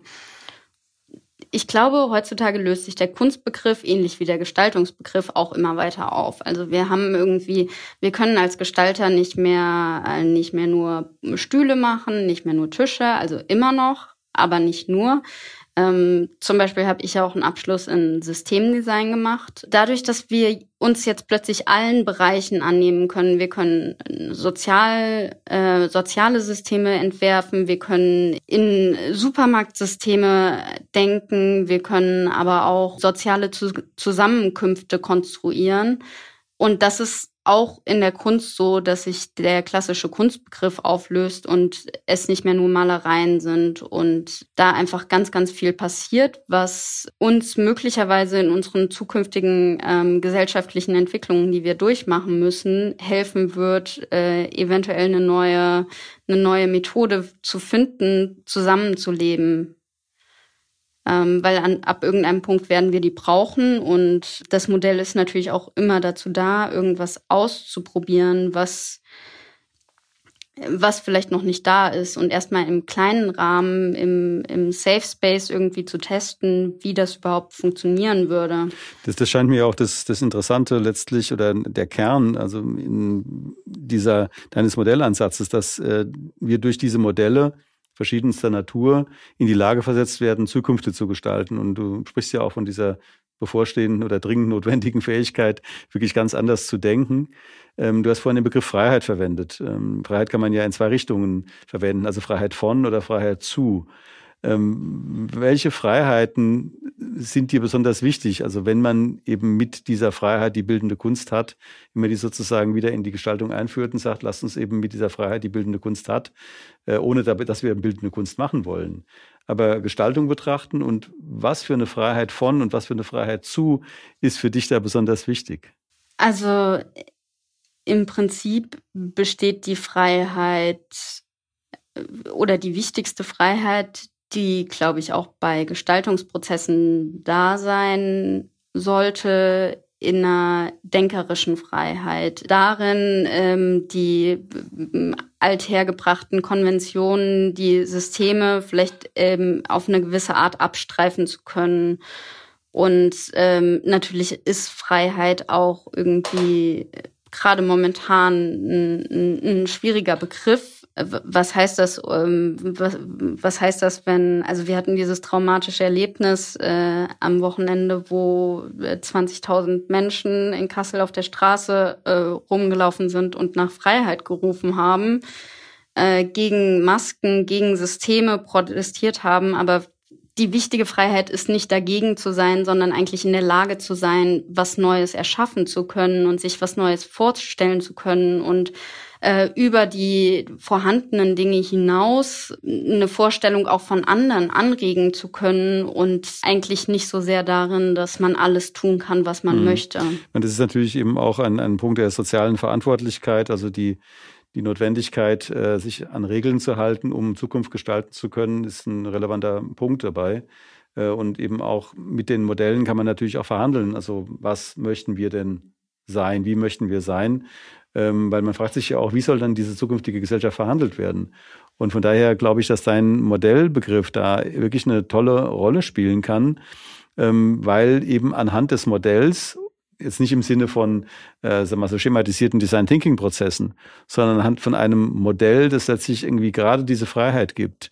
ich 1.55 1.67
glaube, 1.67 2.09
heutzutage 2.09 2.57
löst 2.57 2.83
sich 2.83 2.95
der 2.95 3.07
Kunstbegriff 3.07 3.85
ähnlich 3.85 4.19
wie 4.19 4.25
der 4.25 4.37
Gestaltungsbegriff 4.37 5.31
auch 5.35 5.53
immer 5.53 5.77
weiter 5.77 6.11
auf. 6.11 6.45
Also 6.45 6.69
wir 6.69 6.89
haben 6.89 7.15
irgendwie, 7.15 7.69
wir 8.01 8.11
können 8.11 8.37
als 8.37 8.57
Gestalter 8.57 9.09
nicht 9.09 9.37
mehr, 9.37 10.03
äh, 10.05 10.23
nicht 10.23 10.53
mehr 10.53 10.67
nur 10.67 11.13
Stühle 11.35 11.77
machen, 11.77 12.25
nicht 12.25 12.45
mehr 12.45 12.55
nur 12.55 12.69
Tische, 12.69 13.05
also 13.05 13.39
immer 13.47 13.71
noch, 13.71 14.09
aber 14.33 14.59
nicht 14.59 14.89
nur. 14.89 15.23
Ähm, 15.77 16.29
zum 16.39 16.57
Beispiel 16.57 16.85
habe 16.85 17.03
ich 17.03 17.19
auch 17.19 17.33
einen 17.33 17.43
Abschluss 17.43 17.87
in 17.87 18.21
Systemdesign 18.21 19.11
gemacht. 19.11 19.67
Dadurch, 19.69 20.03
dass 20.03 20.29
wir 20.29 20.59
uns 20.77 21.03
jetzt 21.03 21.27
plötzlich 21.27 21.67
allen 21.67 22.05
Bereichen 22.05 22.61
annehmen 22.61 23.09
können, 23.09 23.39
wir 23.39 23.49
können 23.49 23.95
sozial, 24.31 25.35
äh, 25.45 25.89
soziale 25.89 26.39
Systeme 26.39 26.93
entwerfen, 26.93 27.67
wir 27.67 27.77
können 27.77 28.37
in 28.45 28.97
Supermarktsysteme 29.11 30.63
denken, 30.93 31.67
wir 31.67 31.83
können 31.83 32.29
aber 32.29 32.67
auch 32.67 32.99
soziale 32.99 33.51
Zusammenkünfte 33.51 34.99
konstruieren. 34.99 36.03
Und 36.57 36.83
das 36.83 37.01
ist 37.01 37.34
auch 37.45 37.81
in 37.85 38.01
der 38.01 38.11
Kunst 38.11 38.55
so, 38.55 38.79
dass 38.79 39.03
sich 39.03 39.35
der 39.35 39.63
klassische 39.63 40.09
Kunstbegriff 40.09 40.79
auflöst 40.79 41.45
und 41.45 41.85
es 42.05 42.27
nicht 42.27 42.43
mehr 42.43 42.53
nur 42.55 42.67
Malereien 42.67 43.39
sind 43.39 43.81
und 43.81 44.47
da 44.55 44.71
einfach 44.71 45.07
ganz, 45.07 45.31
ganz 45.31 45.51
viel 45.51 45.71
passiert, 45.71 46.41
was 46.47 47.07
uns 47.19 47.55
möglicherweise 47.57 48.39
in 48.39 48.49
unseren 48.49 48.89
zukünftigen 48.89 49.77
ähm, 49.85 50.21
gesellschaftlichen 50.21 50.95
Entwicklungen, 50.95 51.51
die 51.51 51.63
wir 51.63 51.75
durchmachen 51.75 52.39
müssen, 52.39 52.95
helfen 52.99 53.55
wird, 53.55 54.11
äh, 54.11 54.49
eventuell 54.49 55.05
eine 55.05 55.21
neue, 55.21 55.87
eine 56.27 56.37
neue 56.37 56.67
Methode 56.67 57.29
zu 57.43 57.59
finden, 57.59 58.41
zusammenzuleben 58.45 59.75
ähm, 61.07 61.43
weil 61.43 61.57
an, 61.57 61.83
ab 61.83 62.03
irgendeinem 62.03 62.41
Punkt 62.41 62.69
werden 62.69 62.91
wir 62.91 63.01
die 63.01 63.11
brauchen 63.11 63.79
und 63.79 64.43
das 64.49 64.67
Modell 64.67 64.99
ist 64.99 65.15
natürlich 65.15 65.51
auch 65.51 65.71
immer 65.75 65.99
dazu 66.01 66.29
da, 66.29 66.71
irgendwas 66.71 67.23
auszuprobieren, 67.29 68.53
was 68.53 69.01
was 70.57 71.01
vielleicht 71.01 71.31
noch 71.31 71.41
nicht 71.41 71.67
da 71.67 71.89
ist 71.89 72.15
und 72.15 72.29
erstmal 72.29 72.67
im 72.67 72.85
kleinen 72.85 73.29
Rahmen, 73.29 73.93
im, 73.93 74.43
im 74.47 74.71
Safe 74.71 75.01
Space 75.01 75.49
irgendwie 75.49 75.83
zu 75.83 75.97
testen, 75.97 76.75
wie 76.79 76.93
das 76.93 77.17
überhaupt 77.17 77.53
funktionieren 77.53 78.29
würde. 78.29 78.69
Das, 79.05 79.17
das 79.17 79.29
scheint 79.29 79.49
mir 79.49 79.65
auch 79.65 79.75
das, 79.75 80.05
das 80.05 80.21
Interessante 80.21 80.77
letztlich 80.77 81.33
oder 81.33 81.53
der 81.53 81.87
Kern, 81.87 82.37
also 82.37 82.59
in 82.59 83.53
dieser 83.65 84.29
deines 84.51 84.77
Modellansatzes, 84.77 85.49
dass 85.49 85.77
äh, 85.79 86.05
wir 86.39 86.57
durch 86.57 86.77
diese 86.77 86.99
Modelle 86.99 87.53
verschiedenster 87.95 88.49
Natur 88.51 89.07
in 89.37 89.47
die 89.47 89.53
Lage 89.53 89.81
versetzt 89.81 90.21
werden, 90.21 90.45
Zukünfte 90.45 90.93
zu 90.93 91.07
gestalten. 91.07 91.57
Und 91.57 91.75
du 91.75 92.03
sprichst 92.05 92.33
ja 92.33 92.41
auch 92.41 92.51
von 92.51 92.65
dieser 92.65 92.99
bevorstehenden 93.39 94.03
oder 94.03 94.19
dringend 94.19 94.49
notwendigen 94.49 95.01
Fähigkeit, 95.01 95.61
wirklich 95.91 96.13
ganz 96.13 96.33
anders 96.33 96.67
zu 96.67 96.77
denken. 96.77 97.29
Ähm, 97.77 98.03
du 98.03 98.09
hast 98.09 98.19
vorhin 98.19 98.35
den 98.35 98.43
Begriff 98.43 98.65
Freiheit 98.65 99.03
verwendet. 99.03 99.61
Ähm, 99.65 100.03
Freiheit 100.05 100.29
kann 100.29 100.41
man 100.41 100.53
ja 100.53 100.63
in 100.63 100.71
zwei 100.71 100.87
Richtungen 100.87 101.47
verwenden, 101.67 102.05
also 102.05 102.21
Freiheit 102.21 102.53
von 102.53 102.85
oder 102.85 103.01
Freiheit 103.01 103.43
zu. 103.43 103.87
Ähm, 104.45 105.27
welche 105.33 105.71
Freiheiten 105.71 106.93
sind 107.15 107.51
dir 107.51 107.61
besonders 107.61 108.03
wichtig? 108.03 108.43
Also 108.43 108.67
wenn 108.67 108.79
man 108.79 109.19
eben 109.25 109.57
mit 109.57 109.87
dieser 109.87 110.11
Freiheit 110.11 110.55
die 110.55 110.61
bildende 110.61 110.95
Kunst 110.95 111.31
hat, 111.31 111.57
wenn 111.93 112.01
man 112.01 112.09
die 112.11 112.15
sozusagen 112.15 112.75
wieder 112.75 112.91
in 112.91 113.01
die 113.01 113.09
Gestaltung 113.09 113.51
einführt 113.51 113.93
und 113.93 113.99
sagt, 113.99 114.21
lasst 114.21 114.43
uns 114.43 114.55
eben 114.55 114.79
mit 114.79 114.93
dieser 114.93 115.09
Freiheit 115.09 115.43
die 115.43 115.49
bildende 115.49 115.79
Kunst 115.79 116.09
hat, 116.09 116.31
äh, 116.85 116.97
ohne 116.97 117.23
dass 117.23 117.63
wir 117.63 117.73
bildende 117.73 118.11
Kunst 118.11 118.37
machen 118.37 118.65
wollen. 118.65 119.05
Aber 119.47 119.81
Gestaltung 119.81 120.27
betrachten 120.27 120.83
und 120.83 121.11
was 121.17 121.63
für 121.63 121.73
eine 121.73 121.87
Freiheit 121.87 122.31
von 122.31 122.61
und 122.61 122.71
was 122.71 122.85
für 122.85 122.93
eine 122.93 123.03
Freiheit 123.03 123.45
zu 123.45 123.83
ist 124.21 124.37
für 124.37 124.51
dich 124.51 124.67
da 124.67 124.77
besonders 124.77 125.27
wichtig? 125.27 125.73
Also 126.17 126.79
im 127.83 128.05
Prinzip 128.05 128.79
besteht 128.93 129.65
die 129.65 129.75
Freiheit 129.75 131.23
äh, 131.95 132.29
oder 132.29 132.59
die 132.59 132.75
wichtigste 132.75 133.23
Freiheit, 133.23 134.09
die, 134.35 134.65
glaube 134.65 134.99
ich, 134.99 135.13
auch 135.13 135.27
bei 135.39 135.63
Gestaltungsprozessen 135.65 137.23
da 137.23 137.57
sein 137.57 138.49
sollte, 138.73 139.85
in 139.99 140.23
einer 140.23 140.73
denkerischen 140.83 141.57
Freiheit. 141.57 142.43
Darin 142.49 143.27
ähm, 143.29 143.87
die 143.87 144.45
ähm, 144.77 145.15
althergebrachten 145.39 146.41
Konventionen, 146.41 147.53
die 147.53 147.85
Systeme 147.85 148.61
vielleicht 148.61 149.09
ähm, 149.15 149.63
auf 149.67 149.87
eine 149.87 150.01
gewisse 150.01 150.35
Art 150.35 150.61
abstreifen 150.61 151.27
zu 151.27 151.39
können. 151.43 151.99
Und 152.71 153.15
ähm, 153.33 153.81
natürlich 153.85 154.45
ist 154.45 154.69
Freiheit 154.69 155.49
auch 155.49 155.87
irgendwie 155.95 156.89
gerade 157.31 157.61
momentan 157.61 158.33
ein, 158.33 159.07
ein, 159.11 159.61
ein 159.61 159.67
schwieriger 159.67 160.15
Begriff, 160.15 160.74
was 160.95 161.53
heißt 161.53 161.77
das, 161.77 162.01
ähm, 162.09 162.55
was, 162.61 162.97
was 162.99 163.59
heißt 163.59 163.81
das, 163.81 164.05
wenn, 164.05 164.43
also 164.43 164.65
wir 164.65 164.77
hatten 164.77 164.95
dieses 164.95 165.19
traumatische 165.19 165.83
Erlebnis 165.83 166.55
äh, 166.55 167.07
am 167.19 167.41
Wochenende, 167.41 168.09
wo 168.09 168.63
20.000 168.79 169.67
äh, 169.67 169.81
Menschen 169.89 170.53
in 170.53 170.69
Kassel 170.69 171.01
auf 171.01 171.11
der 171.11 171.23
Straße 171.23 171.97
äh, 172.05 172.11
rumgelaufen 172.49 173.09
sind 173.09 173.35
und 173.35 173.57
nach 173.57 173.71
Freiheit 173.71 174.23
gerufen 174.23 174.77
haben, 174.77 175.19
äh, 175.95 176.23
gegen 176.23 176.83
Masken, 176.83 177.45
gegen 177.45 177.75
Systeme 177.75 178.37
protestiert 178.37 179.23
haben, 179.23 179.53
aber 179.53 179.83
die 180.37 180.53
wichtige 180.53 180.85
Freiheit 180.85 181.29
ist 181.29 181.47
nicht 181.47 181.71
dagegen 181.71 182.17
zu 182.17 182.33
sein, 182.33 182.65
sondern 182.65 182.91
eigentlich 182.91 183.25
in 183.25 183.31
der 183.31 183.41
Lage 183.41 183.77
zu 183.77 183.93
sein, 183.93 184.43
was 184.49 184.77
Neues 184.77 185.13
erschaffen 185.13 185.65
zu 185.65 185.85
können 185.85 186.25
und 186.25 186.41
sich 186.41 186.59
was 186.61 186.75
Neues 186.75 187.05
vorstellen 187.05 187.79
zu 187.79 187.93
können 187.93 188.41
und 188.41 188.73
äh, 189.25 189.49
über 189.55 189.87
die 189.87 190.45
vorhandenen 190.59 191.35
Dinge 191.35 191.57
hinaus 191.57 192.55
eine 192.63 193.07
Vorstellung 193.07 193.67
auch 193.67 193.81
von 193.81 194.03
anderen 194.03 194.51
anregen 194.51 195.13
zu 195.13 195.29
können 195.29 195.85
und 195.85 196.29
eigentlich 196.43 196.87
nicht 196.87 197.07
so 197.07 197.21
sehr 197.21 197.41
darin, 197.41 197.95
dass 197.95 198.19
man 198.19 198.35
alles 198.35 198.73
tun 198.73 198.99
kann, 198.99 199.25
was 199.25 199.43
man 199.43 199.59
mhm. 199.59 199.65
möchte. 199.65 199.99
Und 200.33 200.43
das 200.43 200.51
ist 200.51 200.59
natürlich 200.59 200.95
eben 200.95 201.17
auch 201.17 201.39
ein, 201.39 201.59
ein 201.59 201.77
Punkt 201.77 201.97
der 201.97 202.11
sozialen 202.11 202.57
Verantwortlichkeit, 202.57 203.49
also 203.49 203.69
die 203.69 203.97
die 204.53 204.61
Notwendigkeit, 204.61 205.49
äh, 205.49 205.79
sich 205.79 206.07
an 206.07 206.23
Regeln 206.23 206.61
zu 206.61 206.77
halten, 206.77 207.11
um 207.11 207.35
Zukunft 207.35 207.71
gestalten 207.71 208.13
zu 208.13 208.29
können, 208.29 208.63
ist 208.63 208.87
ein 208.87 209.05
relevanter 209.05 209.61
Punkt 209.75 210.05
dabei. 210.05 210.43
Äh, 210.95 211.09
und 211.09 211.39
eben 211.39 211.61
auch 211.61 211.93
mit 211.93 212.29
den 212.29 212.43
Modellen 212.43 212.85
kann 212.85 212.95
man 212.95 213.05
natürlich 213.05 213.37
auch 213.37 213.45
verhandeln. 213.45 213.95
Also 213.95 214.27
was 214.29 214.77
möchten 214.77 215.17
wir 215.17 215.29
denn 215.29 215.73
sein? 216.07 216.45
Wie 216.45 216.55
möchten 216.55 216.89
wir 216.89 217.01
sein? 217.01 217.47
Ähm, 217.95 218.31
weil 218.31 218.41
man 218.41 218.53
fragt 218.53 218.73
sich 218.73 218.89
ja 218.89 218.97
auch, 218.97 219.13
wie 219.13 219.21
soll 219.21 219.39
dann 219.39 219.55
diese 219.55 219.75
zukünftige 219.75 220.19
Gesellschaft 220.19 220.55
verhandelt 220.55 220.97
werden? 220.97 221.33
Und 221.77 221.91
von 221.91 222.01
daher 222.01 222.35
glaube 222.35 222.61
ich, 222.61 222.67
dass 222.67 222.83
dein 222.83 223.21
Modellbegriff 223.21 224.11
da 224.11 224.43
wirklich 224.45 224.85
eine 224.85 225.07
tolle 225.07 225.47
Rolle 225.47 225.81
spielen 225.81 226.21
kann, 226.21 226.59
ähm, 227.17 227.65
weil 227.65 228.03
eben 228.03 228.35
anhand 228.35 228.71
des 228.71 228.85
Modells 228.85 229.57
jetzt 229.99 230.19
nicht 230.19 230.31
im 230.31 230.41
Sinne 230.41 230.67
von 230.67 231.05
äh, 231.41 231.65
sagen 231.65 231.81
wir 231.81 231.87
so 231.87 231.97
schematisierten 231.97 232.59
Design 232.59 232.85
Thinking 232.85 233.15
Prozessen, 233.15 233.75
sondern 234.07 234.39
anhand 234.39 234.59
von 234.59 234.75
einem 234.75 235.11
Modell, 235.13 235.69
das 235.69 235.87
letztlich 235.87 236.23
irgendwie 236.23 236.51
gerade 236.51 236.83
diese 236.83 237.05
Freiheit 237.05 237.55
gibt, 237.55 237.91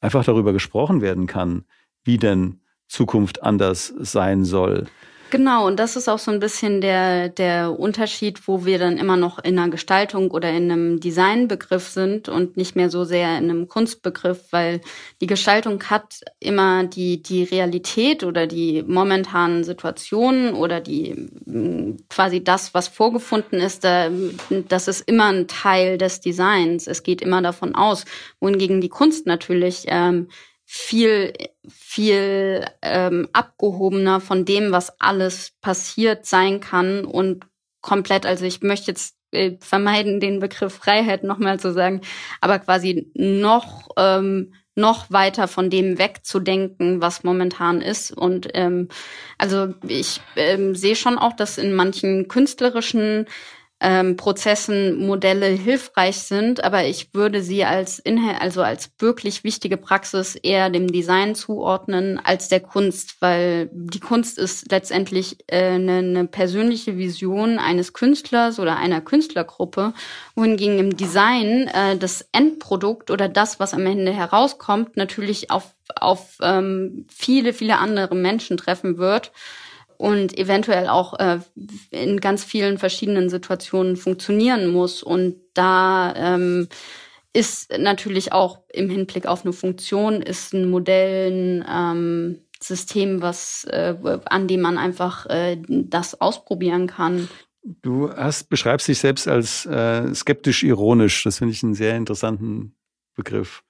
einfach 0.00 0.24
darüber 0.24 0.52
gesprochen 0.52 1.00
werden 1.00 1.26
kann, 1.26 1.64
wie 2.02 2.18
denn 2.18 2.60
Zukunft 2.88 3.42
anders 3.42 3.94
sein 3.98 4.44
soll. 4.44 4.86
Genau, 5.34 5.66
und 5.66 5.80
das 5.80 5.96
ist 5.96 6.08
auch 6.08 6.20
so 6.20 6.30
ein 6.30 6.38
bisschen 6.38 6.80
der, 6.80 7.28
der 7.28 7.76
Unterschied, 7.76 8.46
wo 8.46 8.64
wir 8.64 8.78
dann 8.78 8.98
immer 8.98 9.16
noch 9.16 9.40
in 9.40 9.58
einer 9.58 9.68
Gestaltung 9.68 10.30
oder 10.30 10.48
in 10.50 10.70
einem 10.70 11.00
Designbegriff 11.00 11.88
sind 11.88 12.28
und 12.28 12.56
nicht 12.56 12.76
mehr 12.76 12.88
so 12.88 13.02
sehr 13.02 13.36
in 13.38 13.50
einem 13.50 13.66
Kunstbegriff, 13.66 14.52
weil 14.52 14.80
die 15.20 15.26
Gestaltung 15.26 15.82
hat 15.90 16.20
immer 16.38 16.84
die, 16.84 17.20
die 17.20 17.42
Realität 17.42 18.22
oder 18.22 18.46
die 18.46 18.84
momentanen 18.84 19.64
Situationen 19.64 20.54
oder 20.54 20.80
die 20.80 21.26
quasi 22.08 22.44
das, 22.44 22.72
was 22.72 22.86
vorgefunden 22.86 23.58
ist, 23.58 23.82
das 23.82 24.86
ist 24.86 25.00
immer 25.08 25.32
ein 25.32 25.48
Teil 25.48 25.98
des 25.98 26.20
Designs. 26.20 26.86
Es 26.86 27.02
geht 27.02 27.20
immer 27.20 27.42
davon 27.42 27.74
aus, 27.74 28.04
wohingegen 28.38 28.80
die 28.80 28.88
Kunst 28.88 29.26
natürlich 29.26 29.86
ähm, 29.88 30.28
viel, 30.64 31.32
viel 31.68 32.64
ähm, 32.82 33.28
abgehobener 33.32 34.20
von 34.20 34.44
dem, 34.44 34.72
was 34.72 35.00
alles 35.00 35.52
passiert 35.60 36.26
sein 36.26 36.60
kann 36.60 37.04
und 37.04 37.46
komplett, 37.80 38.24
also 38.24 38.44
ich 38.46 38.62
möchte 38.62 38.90
jetzt 38.90 39.16
äh, 39.32 39.56
vermeiden, 39.60 40.20
den 40.20 40.40
Begriff 40.40 40.74
Freiheit 40.74 41.22
nochmal 41.22 41.60
zu 41.60 41.72
sagen, 41.72 42.00
aber 42.40 42.58
quasi 42.58 43.10
noch 43.14 43.88
ähm, 43.96 44.54
noch 44.76 45.10
weiter 45.10 45.46
von 45.46 45.70
dem 45.70 45.98
wegzudenken, 45.98 47.00
was 47.00 47.22
momentan 47.22 47.80
ist. 47.80 48.10
Und 48.10 48.48
ähm, 48.54 48.88
also 49.38 49.74
ich 49.86 50.20
ähm, 50.36 50.74
sehe 50.74 50.96
schon 50.96 51.18
auch, 51.18 51.34
dass 51.34 51.58
in 51.58 51.74
manchen 51.74 52.26
künstlerischen 52.28 53.26
ähm, 53.80 54.16
Prozessen 54.16 55.04
Modelle 55.06 55.46
hilfreich 55.46 56.18
sind, 56.18 56.62
aber 56.64 56.84
ich 56.84 57.12
würde 57.12 57.42
sie 57.42 57.64
als 57.64 57.98
Inhalt, 57.98 58.40
also 58.40 58.62
als 58.62 58.90
wirklich 58.98 59.44
wichtige 59.44 59.76
Praxis 59.76 60.36
eher 60.36 60.70
dem 60.70 60.86
Design 60.86 61.34
zuordnen 61.34 62.20
als 62.22 62.48
der 62.48 62.60
Kunst, 62.60 63.16
weil 63.20 63.68
die 63.72 64.00
Kunst 64.00 64.38
ist 64.38 64.70
letztendlich 64.70 65.38
äh, 65.48 65.72
eine, 65.72 65.98
eine 65.98 66.24
persönliche 66.26 66.96
Vision 66.96 67.58
eines 67.58 67.92
Künstlers 67.92 68.58
oder 68.58 68.76
einer 68.76 69.00
Künstlergruppe, 69.00 69.92
wohingegen 70.34 70.78
im 70.78 70.96
Design 70.96 71.68
äh, 71.68 71.96
das 71.96 72.28
Endprodukt 72.32 73.10
oder 73.10 73.28
das, 73.28 73.60
was 73.60 73.74
am 73.74 73.86
Ende 73.86 74.12
herauskommt, 74.12 74.96
natürlich 74.96 75.50
auf 75.50 75.74
auf 75.96 76.38
ähm, 76.40 77.06
viele 77.10 77.52
viele 77.52 77.76
andere 77.76 78.14
Menschen 78.14 78.56
treffen 78.56 78.96
wird 78.96 79.32
und 79.96 80.36
eventuell 80.38 80.88
auch 80.88 81.18
äh, 81.18 81.38
in 81.90 82.20
ganz 82.20 82.44
vielen 82.44 82.78
verschiedenen 82.78 83.28
Situationen 83.28 83.96
funktionieren 83.96 84.68
muss. 84.68 85.02
Und 85.02 85.36
da 85.54 86.14
ähm, 86.16 86.68
ist 87.32 87.76
natürlich 87.78 88.32
auch 88.32 88.60
im 88.72 88.88
Hinblick 88.88 89.26
auf 89.26 89.44
eine 89.44 89.52
Funktion, 89.52 90.22
ist 90.22 90.54
ein 90.54 90.70
Modell 90.70 91.62
ein 91.62 91.64
ähm, 91.68 92.38
System, 92.60 93.20
was, 93.22 93.64
äh, 93.64 93.94
an 94.26 94.48
dem 94.48 94.60
man 94.60 94.78
einfach 94.78 95.26
äh, 95.26 95.58
das 95.68 96.20
ausprobieren 96.20 96.86
kann. 96.86 97.28
Du 97.82 98.10
hast, 98.10 98.48
beschreibst 98.48 98.88
dich 98.88 98.98
selbst 98.98 99.26
als 99.26 99.66
äh, 99.66 100.14
skeptisch-ironisch. 100.14 101.24
Das 101.24 101.38
finde 101.38 101.52
ich 101.52 101.62
einen 101.62 101.74
sehr 101.74 101.96
interessanten 101.96 102.74
Begriff. 103.14 103.62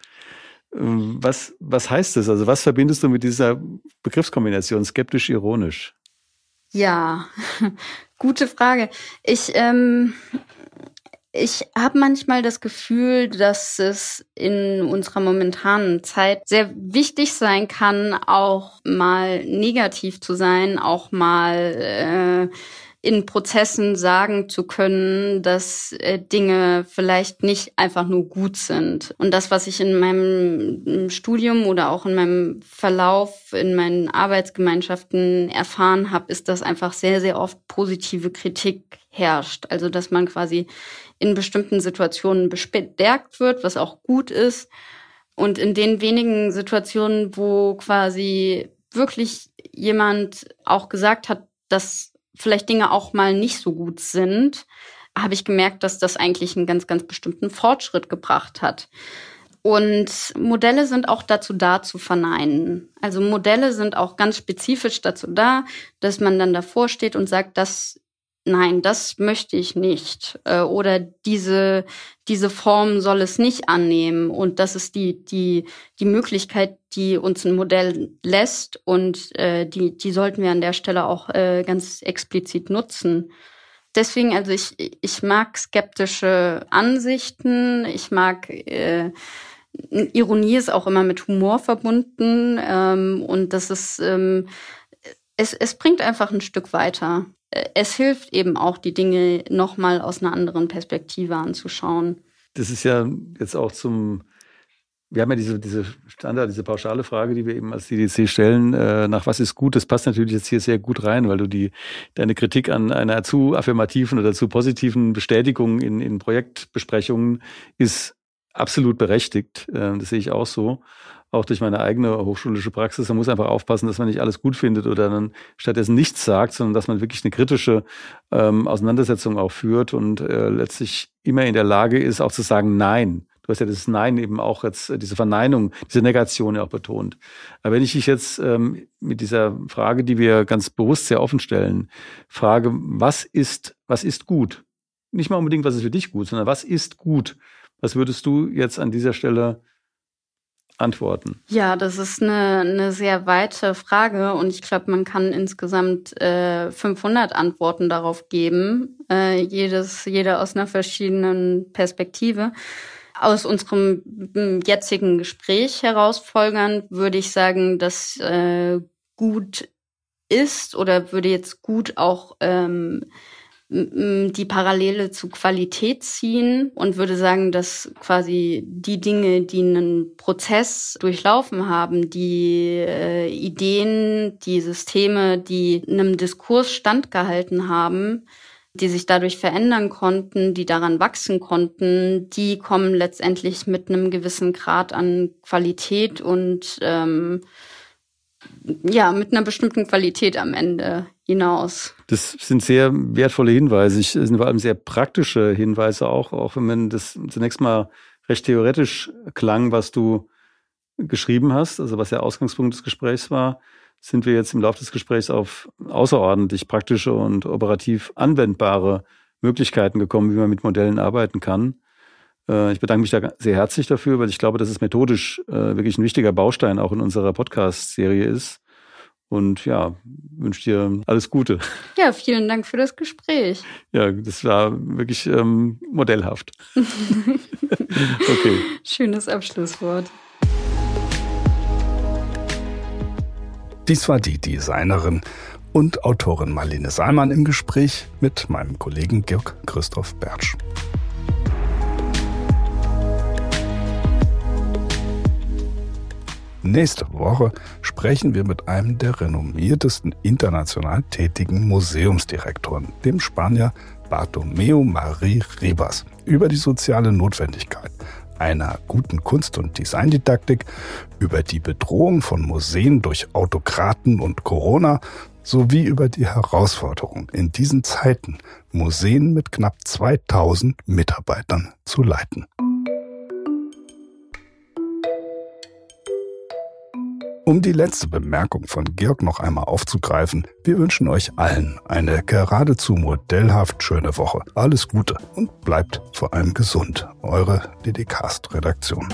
Ähm, 0.75 1.19
was, 1.21 1.55
was 1.61 1.91
heißt 1.91 2.17
das? 2.17 2.29
Also 2.29 2.47
was 2.47 2.63
verbindest 2.63 3.03
du 3.03 3.09
mit 3.09 3.23
dieser 3.23 3.61
Begriffskombination 4.03 4.85
skeptisch-ironisch? 4.85 5.95
Ja, 6.75 7.27
gute 8.19 8.49
Frage. 8.49 8.91
Ich, 9.23 9.53
ähm, 9.55 10.13
ich 11.31 11.65
habe 11.79 12.01
manchmal 12.01 12.43
das 12.43 12.61
Gefühl, 12.61 13.29
dass 13.29 13.79
es 13.79 14.27
in 14.35 14.83
unserer 14.83 15.21
momentanen 15.21 16.03
Zeit 16.03 16.49
sehr 16.49 16.73
wichtig 16.75 17.33
sein 17.35 17.69
kann, 17.69 18.13
auch 18.13 18.81
mal 18.85 19.45
negativ 19.45 20.21
zu 20.21 20.35
sein, 20.35 20.81
auch 20.81 21.13
mal 21.13 22.51
äh, 22.51 22.57
in 23.05 23.27
Prozessen 23.27 23.97
sagen 23.97 24.49
zu 24.49 24.65
können, 24.65 25.43
dass 25.43 25.93
äh, 25.93 26.19
Dinge 26.19 26.87
vielleicht 26.89 27.43
nicht 27.43 27.73
einfach 27.77 28.09
nur 28.09 28.29
gut 28.29 28.57
sind. 28.57 29.15
Und 29.19 29.33
das, 29.33 29.51
was 29.51 29.67
ich 29.67 29.81
in 29.81 29.99
meinem 29.99 31.11
Studium 31.11 31.67
oder 31.67 31.91
auch 31.91 32.07
in 32.07 32.15
meinem 32.15 32.61
Verlauf 32.63 33.53
in 33.53 33.75
meinen 33.75 34.09
Arbeitsgemeinschaften 34.09 35.51
erfahren 35.51 36.11
habe, 36.11 36.33
ist, 36.33 36.49
dass 36.49 36.63
einfach 36.63 36.95
sehr, 36.95 37.21
sehr 37.21 37.39
oft 37.39 37.59
positive 37.69 38.31
Kritik 38.31 38.99
herrscht. 39.11 39.67
Also 39.69 39.91
dass 39.91 40.11
man 40.11 40.27
quasi 40.27 40.67
in 41.19 41.35
bestimmten 41.35 41.81
Situationen 41.81 42.49
bestärkt 42.49 43.39
wird, 43.39 43.63
was 43.65 43.77
auch 43.77 44.03
gut 44.03 44.31
ist. 44.31 44.71
Und 45.35 45.59
in 45.59 45.75
den 45.75 46.01
wenigen 46.01 46.53
Situationen, 46.53 47.37
wo 47.37 47.75
quasi 47.75 48.71
wirklich 48.93 49.51
jemand 49.73 50.47
auch 50.65 50.89
gesagt 50.89 51.29
hat, 51.29 51.47
dass 51.69 52.14
vielleicht 52.35 52.69
Dinge 52.69 52.91
auch 52.91 53.13
mal 53.13 53.35
nicht 53.35 53.61
so 53.61 53.73
gut 53.73 54.01
sind, 54.01 54.67
habe 55.17 55.35
ich 55.35 55.45
gemerkt, 55.45 55.83
dass 55.83 55.99
das 55.99 56.17
eigentlich 56.17 56.57
einen 56.57 56.67
ganz, 56.67 56.87
ganz 56.87 57.05
bestimmten 57.05 57.51
Fortschritt 57.51 58.09
gebracht 58.09 58.63
hat. 58.63 58.89
Und 59.63 60.35
Modelle 60.37 60.87
sind 60.87 61.09
auch 61.09 61.23
dazu 61.23 61.55
da 61.55 61.81
zu 61.81 61.97
verneinen. 61.97 62.91
Also 63.01 63.23
Modelle 63.23 63.73
sind 63.73 63.97
auch 63.97 64.17
ganz 64.17 64.37
spezifisch 64.37 65.01
dazu 65.01 65.27
da, 65.27 65.65
dass 66.01 66.21
man 66.21 66.39
dann 66.39 66.53
davor 66.53 66.89
steht 66.89 67.17
und 67.17 67.29
sagt, 67.29 67.57
das 67.57 67.99
nein, 68.45 68.83
das 68.83 69.19
möchte 69.19 69.57
ich 69.57 69.77
nicht. 69.77 70.39
Äh, 70.45 70.61
oder 70.61 70.99
diese, 70.99 71.85
diese 72.29 72.51
Form 72.51 73.01
soll 73.01 73.21
es 73.21 73.39
nicht 73.39 73.69
annehmen. 73.69 74.31
Und 74.31 74.59
das 74.59 74.77
ist 74.77 74.95
die, 74.95 75.25
die, 75.25 75.67
die 76.01 76.05
Möglichkeit, 76.05 76.79
die 76.95 77.19
uns 77.19 77.45
ein 77.45 77.57
Modell 77.57 78.13
lässt. 78.23 78.81
Und 78.85 79.37
äh, 79.39 79.67
die, 79.67 79.97
die 79.97 80.13
sollten 80.13 80.43
wir 80.43 80.51
an 80.51 80.61
der 80.61 80.73
Stelle 80.73 81.07
auch 81.07 81.31
äh, 81.31 81.65
ganz 81.67 82.03
explizit 82.03 82.71
nutzen. 82.71 83.33
Deswegen, 83.95 84.35
also 84.35 84.51
ich, 84.51 84.75
ich 85.01 85.23
mag 85.23 85.57
skeptische 85.57 86.67
Ansichten. 86.71 87.85
Ich 87.87 88.11
mag 88.11 88.51
äh, 88.51 89.13
Ironie 89.91 90.57
ist 90.57 90.73
auch 90.73 90.87
immer 90.87 91.03
mit 91.03 91.27
Humor 91.27 91.59
verbunden. 91.59 92.61
Ähm, 92.63 93.25
und 93.27 93.53
das 93.53 93.71
ist 93.71 93.99
ähm, 94.01 94.49
es, 95.37 95.53
es 95.53 95.77
bringt 95.77 96.01
einfach 96.01 96.31
ein 96.31 96.41
Stück 96.41 96.73
weiter 96.73 97.27
es 97.75 97.95
hilft 97.95 98.33
eben 98.33 98.57
auch, 98.57 98.79
die 98.79 98.95
Dinge 98.95 99.45
nochmal 99.49 100.01
aus 100.01 100.23
einer 100.23 100.33
anderen 100.33 100.69
Perspektive 100.69 101.37
anzuschauen. 101.37 102.21
Das 102.55 102.71
ist 102.71 102.85
ja 102.85 103.09
jetzt 103.39 103.57
auch 103.57 103.73
zum, 103.73 104.23
wir 105.11 105.23
haben 105.23 105.31
ja 105.31 105.37
diese, 105.37 105.59
diese 105.59 105.85
Standard, 106.07 106.51
diese 106.51 106.63
pauschale 106.63 107.05
Frage, 107.05 107.35
die 107.35 107.47
wir 107.47 107.55
eben 107.55 107.73
als 107.73 107.89
DDC 107.89 108.29
stellen, 108.29 108.75
äh, 108.75 109.09
nach 109.09 109.27
was 109.27 109.41
ist 109.41 109.55
gut, 109.55 109.77
das 109.77 109.87
passt 109.87 110.07
natürlich 110.07 110.33
jetzt 110.33 110.49
hier 110.49 110.61
sehr 110.61 110.79
gut 110.79 111.05
rein, 111.05 111.29
weil 111.29 111.39
du 111.39 111.47
die, 111.47 111.71
deine 112.15 112.35
Kritik 112.35 112.69
an 112.69 112.93
einer 112.93 113.23
zu 113.23 113.55
affirmativen 113.55 114.19
oder 114.19 114.33
zu 114.33 114.49
positiven 114.49 115.13
Bestätigung 115.13 115.81
in, 115.81 116.01
in 116.01 116.19
Projektbesprechungen 116.19 117.43
ist 117.79 118.17
absolut 118.53 118.99
berechtigt. 118.99 119.69
Äh, 119.69 119.99
das 119.99 120.11
sehe 120.11 120.19
ich 120.19 120.31
auch 120.31 120.47
so 120.47 120.83
auch 121.35 121.45
durch 121.45 121.61
meine 121.61 121.81
eigene 121.81 122.17
hochschulische 122.25 122.71
Praxis. 122.71 123.09
Man 123.09 123.19
muss 123.19 123.29
einfach 123.29 123.49
aufpassen, 123.49 123.87
dass 123.87 123.99
man 123.99 124.09
nicht 124.09 124.21
alles 124.21 124.41
gut 124.41 124.57
findet 124.57 124.87
oder 124.87 125.11
dann 125.11 125.33
stattdessen 125.57 125.95
nichts 125.95 126.25
sagt, 126.25 126.55
sondern 126.55 126.75
dass 126.75 126.89
man 126.89 127.01
wirklich 127.01 127.25
eine 127.25 127.31
kritische 127.31 127.85
ähm, 128.31 128.67
Auseinandersetzung 128.67 129.39
auch 129.39 129.51
führt 129.51 129.93
und 129.93 130.21
äh, 130.21 130.49
letztlich 130.49 131.09
immer 131.23 131.45
in 131.45 131.55
der 131.55 131.65
Lage 131.65 131.99
ist, 131.99 132.21
auch 132.21 132.33
zu 132.33 132.43
sagen 132.43 132.77
Nein. 132.77 133.27
Du 133.43 133.51
hast 133.51 133.59
ja 133.59 133.67
das 133.67 133.87
Nein 133.89 134.17
eben 134.17 134.41
auch 134.41 134.65
jetzt, 134.65 134.89
äh, 134.89 134.99
diese 134.99 135.17
Verneinung, 135.17 135.73
diese 135.87 136.01
Negation 136.01 136.55
ja 136.55 136.63
auch 136.63 136.69
betont. 136.69 137.19
Aber 137.63 137.75
wenn 137.75 137.83
ich 137.83 137.93
dich 137.93 138.07
jetzt 138.07 138.39
ähm, 138.39 138.87
mit 139.01 139.21
dieser 139.21 139.59
Frage, 139.69 140.03
die 140.03 140.17
wir 140.17 140.47
ganz 140.47 140.71
bewusst 140.71 141.09
sehr 141.09 141.21
offen 141.21 141.41
stellen, 141.41 141.91
frage, 142.27 142.71
was 142.73 143.25
ist, 143.25 143.77
was 143.87 144.03
ist 144.03 144.25
gut? 144.25 144.65
Nicht 145.11 145.29
mal 145.29 145.37
unbedingt, 145.37 145.65
was 145.65 145.75
ist 145.75 145.83
für 145.83 145.91
dich 145.91 146.11
gut, 146.11 146.29
sondern 146.29 146.47
was 146.47 146.65
ist 146.65 146.97
gut? 146.97 147.37
Was 147.81 147.97
würdest 147.97 148.25
du 148.25 148.49
jetzt 148.49 148.79
an 148.79 148.91
dieser 148.91 149.13
Stelle 149.13 149.61
antworten? 150.79 151.41
Ja, 151.49 151.77
das 151.77 151.99
ist 151.99 152.23
eine, 152.23 152.61
eine 152.61 152.93
sehr 152.93 153.27
weite 153.27 153.75
Frage 153.75 154.35
und 154.35 154.49
ich 154.49 154.63
glaube, 154.63 154.91
man 154.91 155.05
kann 155.05 155.33
insgesamt 155.33 156.21
äh, 156.21 156.71
500 156.71 157.35
Antworten 157.35 157.89
darauf 157.89 158.29
geben, 158.29 158.99
äh, 159.11 159.41
jedes, 159.41 160.05
jeder 160.05 160.43
aus 160.43 160.57
einer 160.57 160.67
verschiedenen 160.67 161.73
Perspektive. 161.73 162.53
Aus 163.19 163.47
unserem 163.47 164.61
jetzigen 164.67 165.19
Gespräch 165.19 165.85
herausfolgern 165.85 166.83
würde 166.91 167.19
ich 167.19 167.31
sagen, 167.31 167.79
dass 167.79 168.17
äh, 168.17 168.81
gut 169.15 169.69
ist 170.29 170.75
oder 170.75 171.13
würde 171.13 171.29
jetzt 171.29 171.63
gut 171.63 171.97
auch 171.97 172.37
ähm, 172.41 173.05
die 173.77 174.45
Parallele 174.45 175.11
zu 175.11 175.29
Qualität 175.29 176.05
ziehen 176.05 176.71
und 176.77 176.97
würde 176.97 177.17
sagen, 177.17 177.51
dass 177.51 177.93
quasi 177.99 178.63
die 178.67 179.01
Dinge, 179.01 179.43
die 179.43 179.63
einen 179.63 180.17
Prozess 180.17 180.97
durchlaufen 181.01 181.69
haben, 181.69 182.09
die 182.09 182.85
äh, 182.87 183.27
Ideen, 183.29 184.39
die 184.47 184.61
Systeme, 184.61 185.39
die 185.39 185.83
einem 185.89 186.17
Diskurs 186.17 186.71
standgehalten 186.71 187.69
haben, 187.69 188.27
die 188.75 188.89
sich 188.89 189.07
dadurch 189.07 189.39
verändern 189.39 189.89
konnten, 189.89 190.55
die 190.55 190.67
daran 190.67 191.01
wachsen 191.01 191.41
konnten, 191.41 192.31
die 192.31 192.59
kommen 192.59 192.95
letztendlich 192.95 193.67
mit 193.67 193.89
einem 193.89 194.11
gewissen 194.11 194.53
Grad 194.53 194.93
an 194.93 195.31
Qualität 195.43 196.21
und 196.21 196.79
ähm, 196.81 197.41
ja, 198.83 199.13
mit 199.13 199.33
einer 199.33 199.43
bestimmten 199.43 199.87
Qualität 199.87 200.37
am 200.37 200.55
Ende 200.55 201.07
hinaus. 201.25 201.95
Das 202.07 202.33
sind 202.33 202.63
sehr 202.63 202.91
wertvolle 202.93 203.53
Hinweise. 203.53 204.01
Ich, 204.01 204.11
sind 204.11 204.37
vor 204.37 204.47
allem 204.47 204.59
sehr 204.59 204.75
praktische 204.75 205.53
Hinweise 205.53 206.09
auch, 206.09 206.33
auch 206.33 206.57
wenn 206.57 206.67
man 206.67 206.91
das 206.91 207.19
zunächst 207.29 207.61
mal 207.61 207.89
recht 208.29 208.47
theoretisch 208.47 209.11
klang, 209.35 209.73
was 209.73 209.91
du 209.91 210.29
geschrieben 210.97 211.53
hast, 211.53 211.81
also 211.81 211.99
was 211.99 212.11
der 212.11 212.23
Ausgangspunkt 212.23 212.75
des 212.75 212.83
Gesprächs 212.83 213.31
war, 213.31 213.61
sind 214.01 214.27
wir 214.27 214.35
jetzt 214.35 214.55
im 214.55 214.61
Laufe 214.61 214.79
des 214.79 214.93
Gesprächs 214.93 215.31
auf 215.31 215.69
außerordentlich 215.89 216.69
praktische 216.69 217.13
und 217.13 217.47
operativ 217.47 218.13
anwendbare 218.15 219.05
Möglichkeiten 219.41 219.99
gekommen, 219.99 220.33
wie 220.33 220.37
man 220.37 220.51
mit 220.51 220.63
Modellen 220.63 220.99
arbeiten 220.99 221.41
kann. 221.41 221.77
Äh, 222.49 222.73
ich 222.73 222.81
bedanke 222.81 223.03
mich 223.03 223.11
da 223.11 223.33
sehr 223.39 223.57
herzlich 223.57 223.87
dafür, 223.87 224.19
weil 224.19 224.29
ich 224.29 224.39
glaube, 224.39 224.59
dass 224.59 224.69
es 224.69 224.81
methodisch 224.81 225.41
äh, 225.49 225.53
wirklich 225.53 225.99
ein 225.99 226.05
wichtiger 226.05 226.33
Baustein 226.33 226.79
auch 226.79 226.93
in 226.93 227.01
unserer 227.01 227.33
Podcast-Serie 227.33 228.25
ist. 228.25 228.61
Und 229.29 229.65
ja, 229.65 229.97
wünsche 230.05 230.63
dir 230.63 231.01
alles 231.07 231.31
Gute. 231.31 231.59
Ja, 231.97 232.13
vielen 232.13 232.47
Dank 232.47 232.67
für 232.67 232.77
das 232.77 232.95
Gespräch. 232.95 233.63
Ja, 233.93 234.13
das 234.13 234.45
war 234.45 234.73
wirklich 234.97 235.27
ähm, 235.27 235.81
modellhaft. 235.91 236.53
okay. 236.77 238.59
Schönes 238.85 239.29
Abschlusswort. 239.29 240.05
Dies 243.89 244.09
war 244.09 244.21
die 244.21 244.39
Designerin 244.39 245.21
und 245.73 246.05
Autorin 246.05 246.53
Marlene 246.53 246.91
Saalmann 246.91 247.31
im 247.31 247.45
Gespräch 247.45 248.07
mit 248.21 248.49
meinem 248.49 248.79
Kollegen 248.79 249.27
Georg 249.27 249.57
Christoph 249.67 250.15
Bertsch. 250.21 250.57
Nächste 256.67 257.07
Woche 257.13 257.53
sprechen 257.83 258.35
wir 258.35 258.43
mit 258.43 258.69
einem 258.69 258.97
der 258.97 259.21
renommiertesten 259.21 260.15
international 260.23 261.03
tätigen 261.11 261.69
Museumsdirektoren, 261.69 262.89
dem 263.05 263.21
Spanier 263.21 263.75
Bartomeu 264.09 264.83
Marie 264.83 265.43
Ribas, 265.61 266.07
über 266.25 266.49
die 266.49 266.57
soziale 266.57 267.13
Notwendigkeit 267.13 267.91
einer 268.39 268.79
guten 268.89 269.23
Kunst- 269.23 269.59
und 269.59 269.79
Designdidaktik, 269.79 270.65
über 271.19 271.43
die 271.43 271.61
Bedrohung 271.61 272.23
von 272.23 272.41
Museen 272.41 273.03
durch 273.03 273.29
Autokraten 273.35 274.19
und 274.19 274.45
Corona 274.45 275.01
sowie 275.43 275.85
über 275.85 276.09
die 276.09 276.27
Herausforderung 276.27 277.31
in 277.35 277.53
diesen 277.53 277.85
Zeiten, 277.85 278.39
Museen 278.73 279.35
mit 279.35 279.53
knapp 279.53 279.77
2000 279.85 280.77
Mitarbeitern 280.87 281.75
zu 281.85 282.03
leiten. 282.03 282.47
Um 287.47 287.61
die 287.61 287.73
letzte 287.73 288.09
Bemerkung 288.09 288.67
von 288.67 288.85
Georg 288.97 289.23
noch 289.23 289.39
einmal 289.39 289.65
aufzugreifen, 289.65 290.47
wir 290.65 290.79
wünschen 290.79 291.09
euch 291.09 291.31
allen 291.37 291.79
eine 291.87 292.23
geradezu 292.23 292.95
modellhaft 292.95 293.83
schöne 293.83 294.17
Woche. 294.17 294.41
Alles 294.55 294.89
Gute 294.89 295.17
und 295.35 295.61
bleibt 295.61 296.01
vor 296.15 296.33
allem 296.33 296.55
gesund. 296.55 297.07
Eure 297.21 297.71
DDcast-Redaktion. 297.85 299.09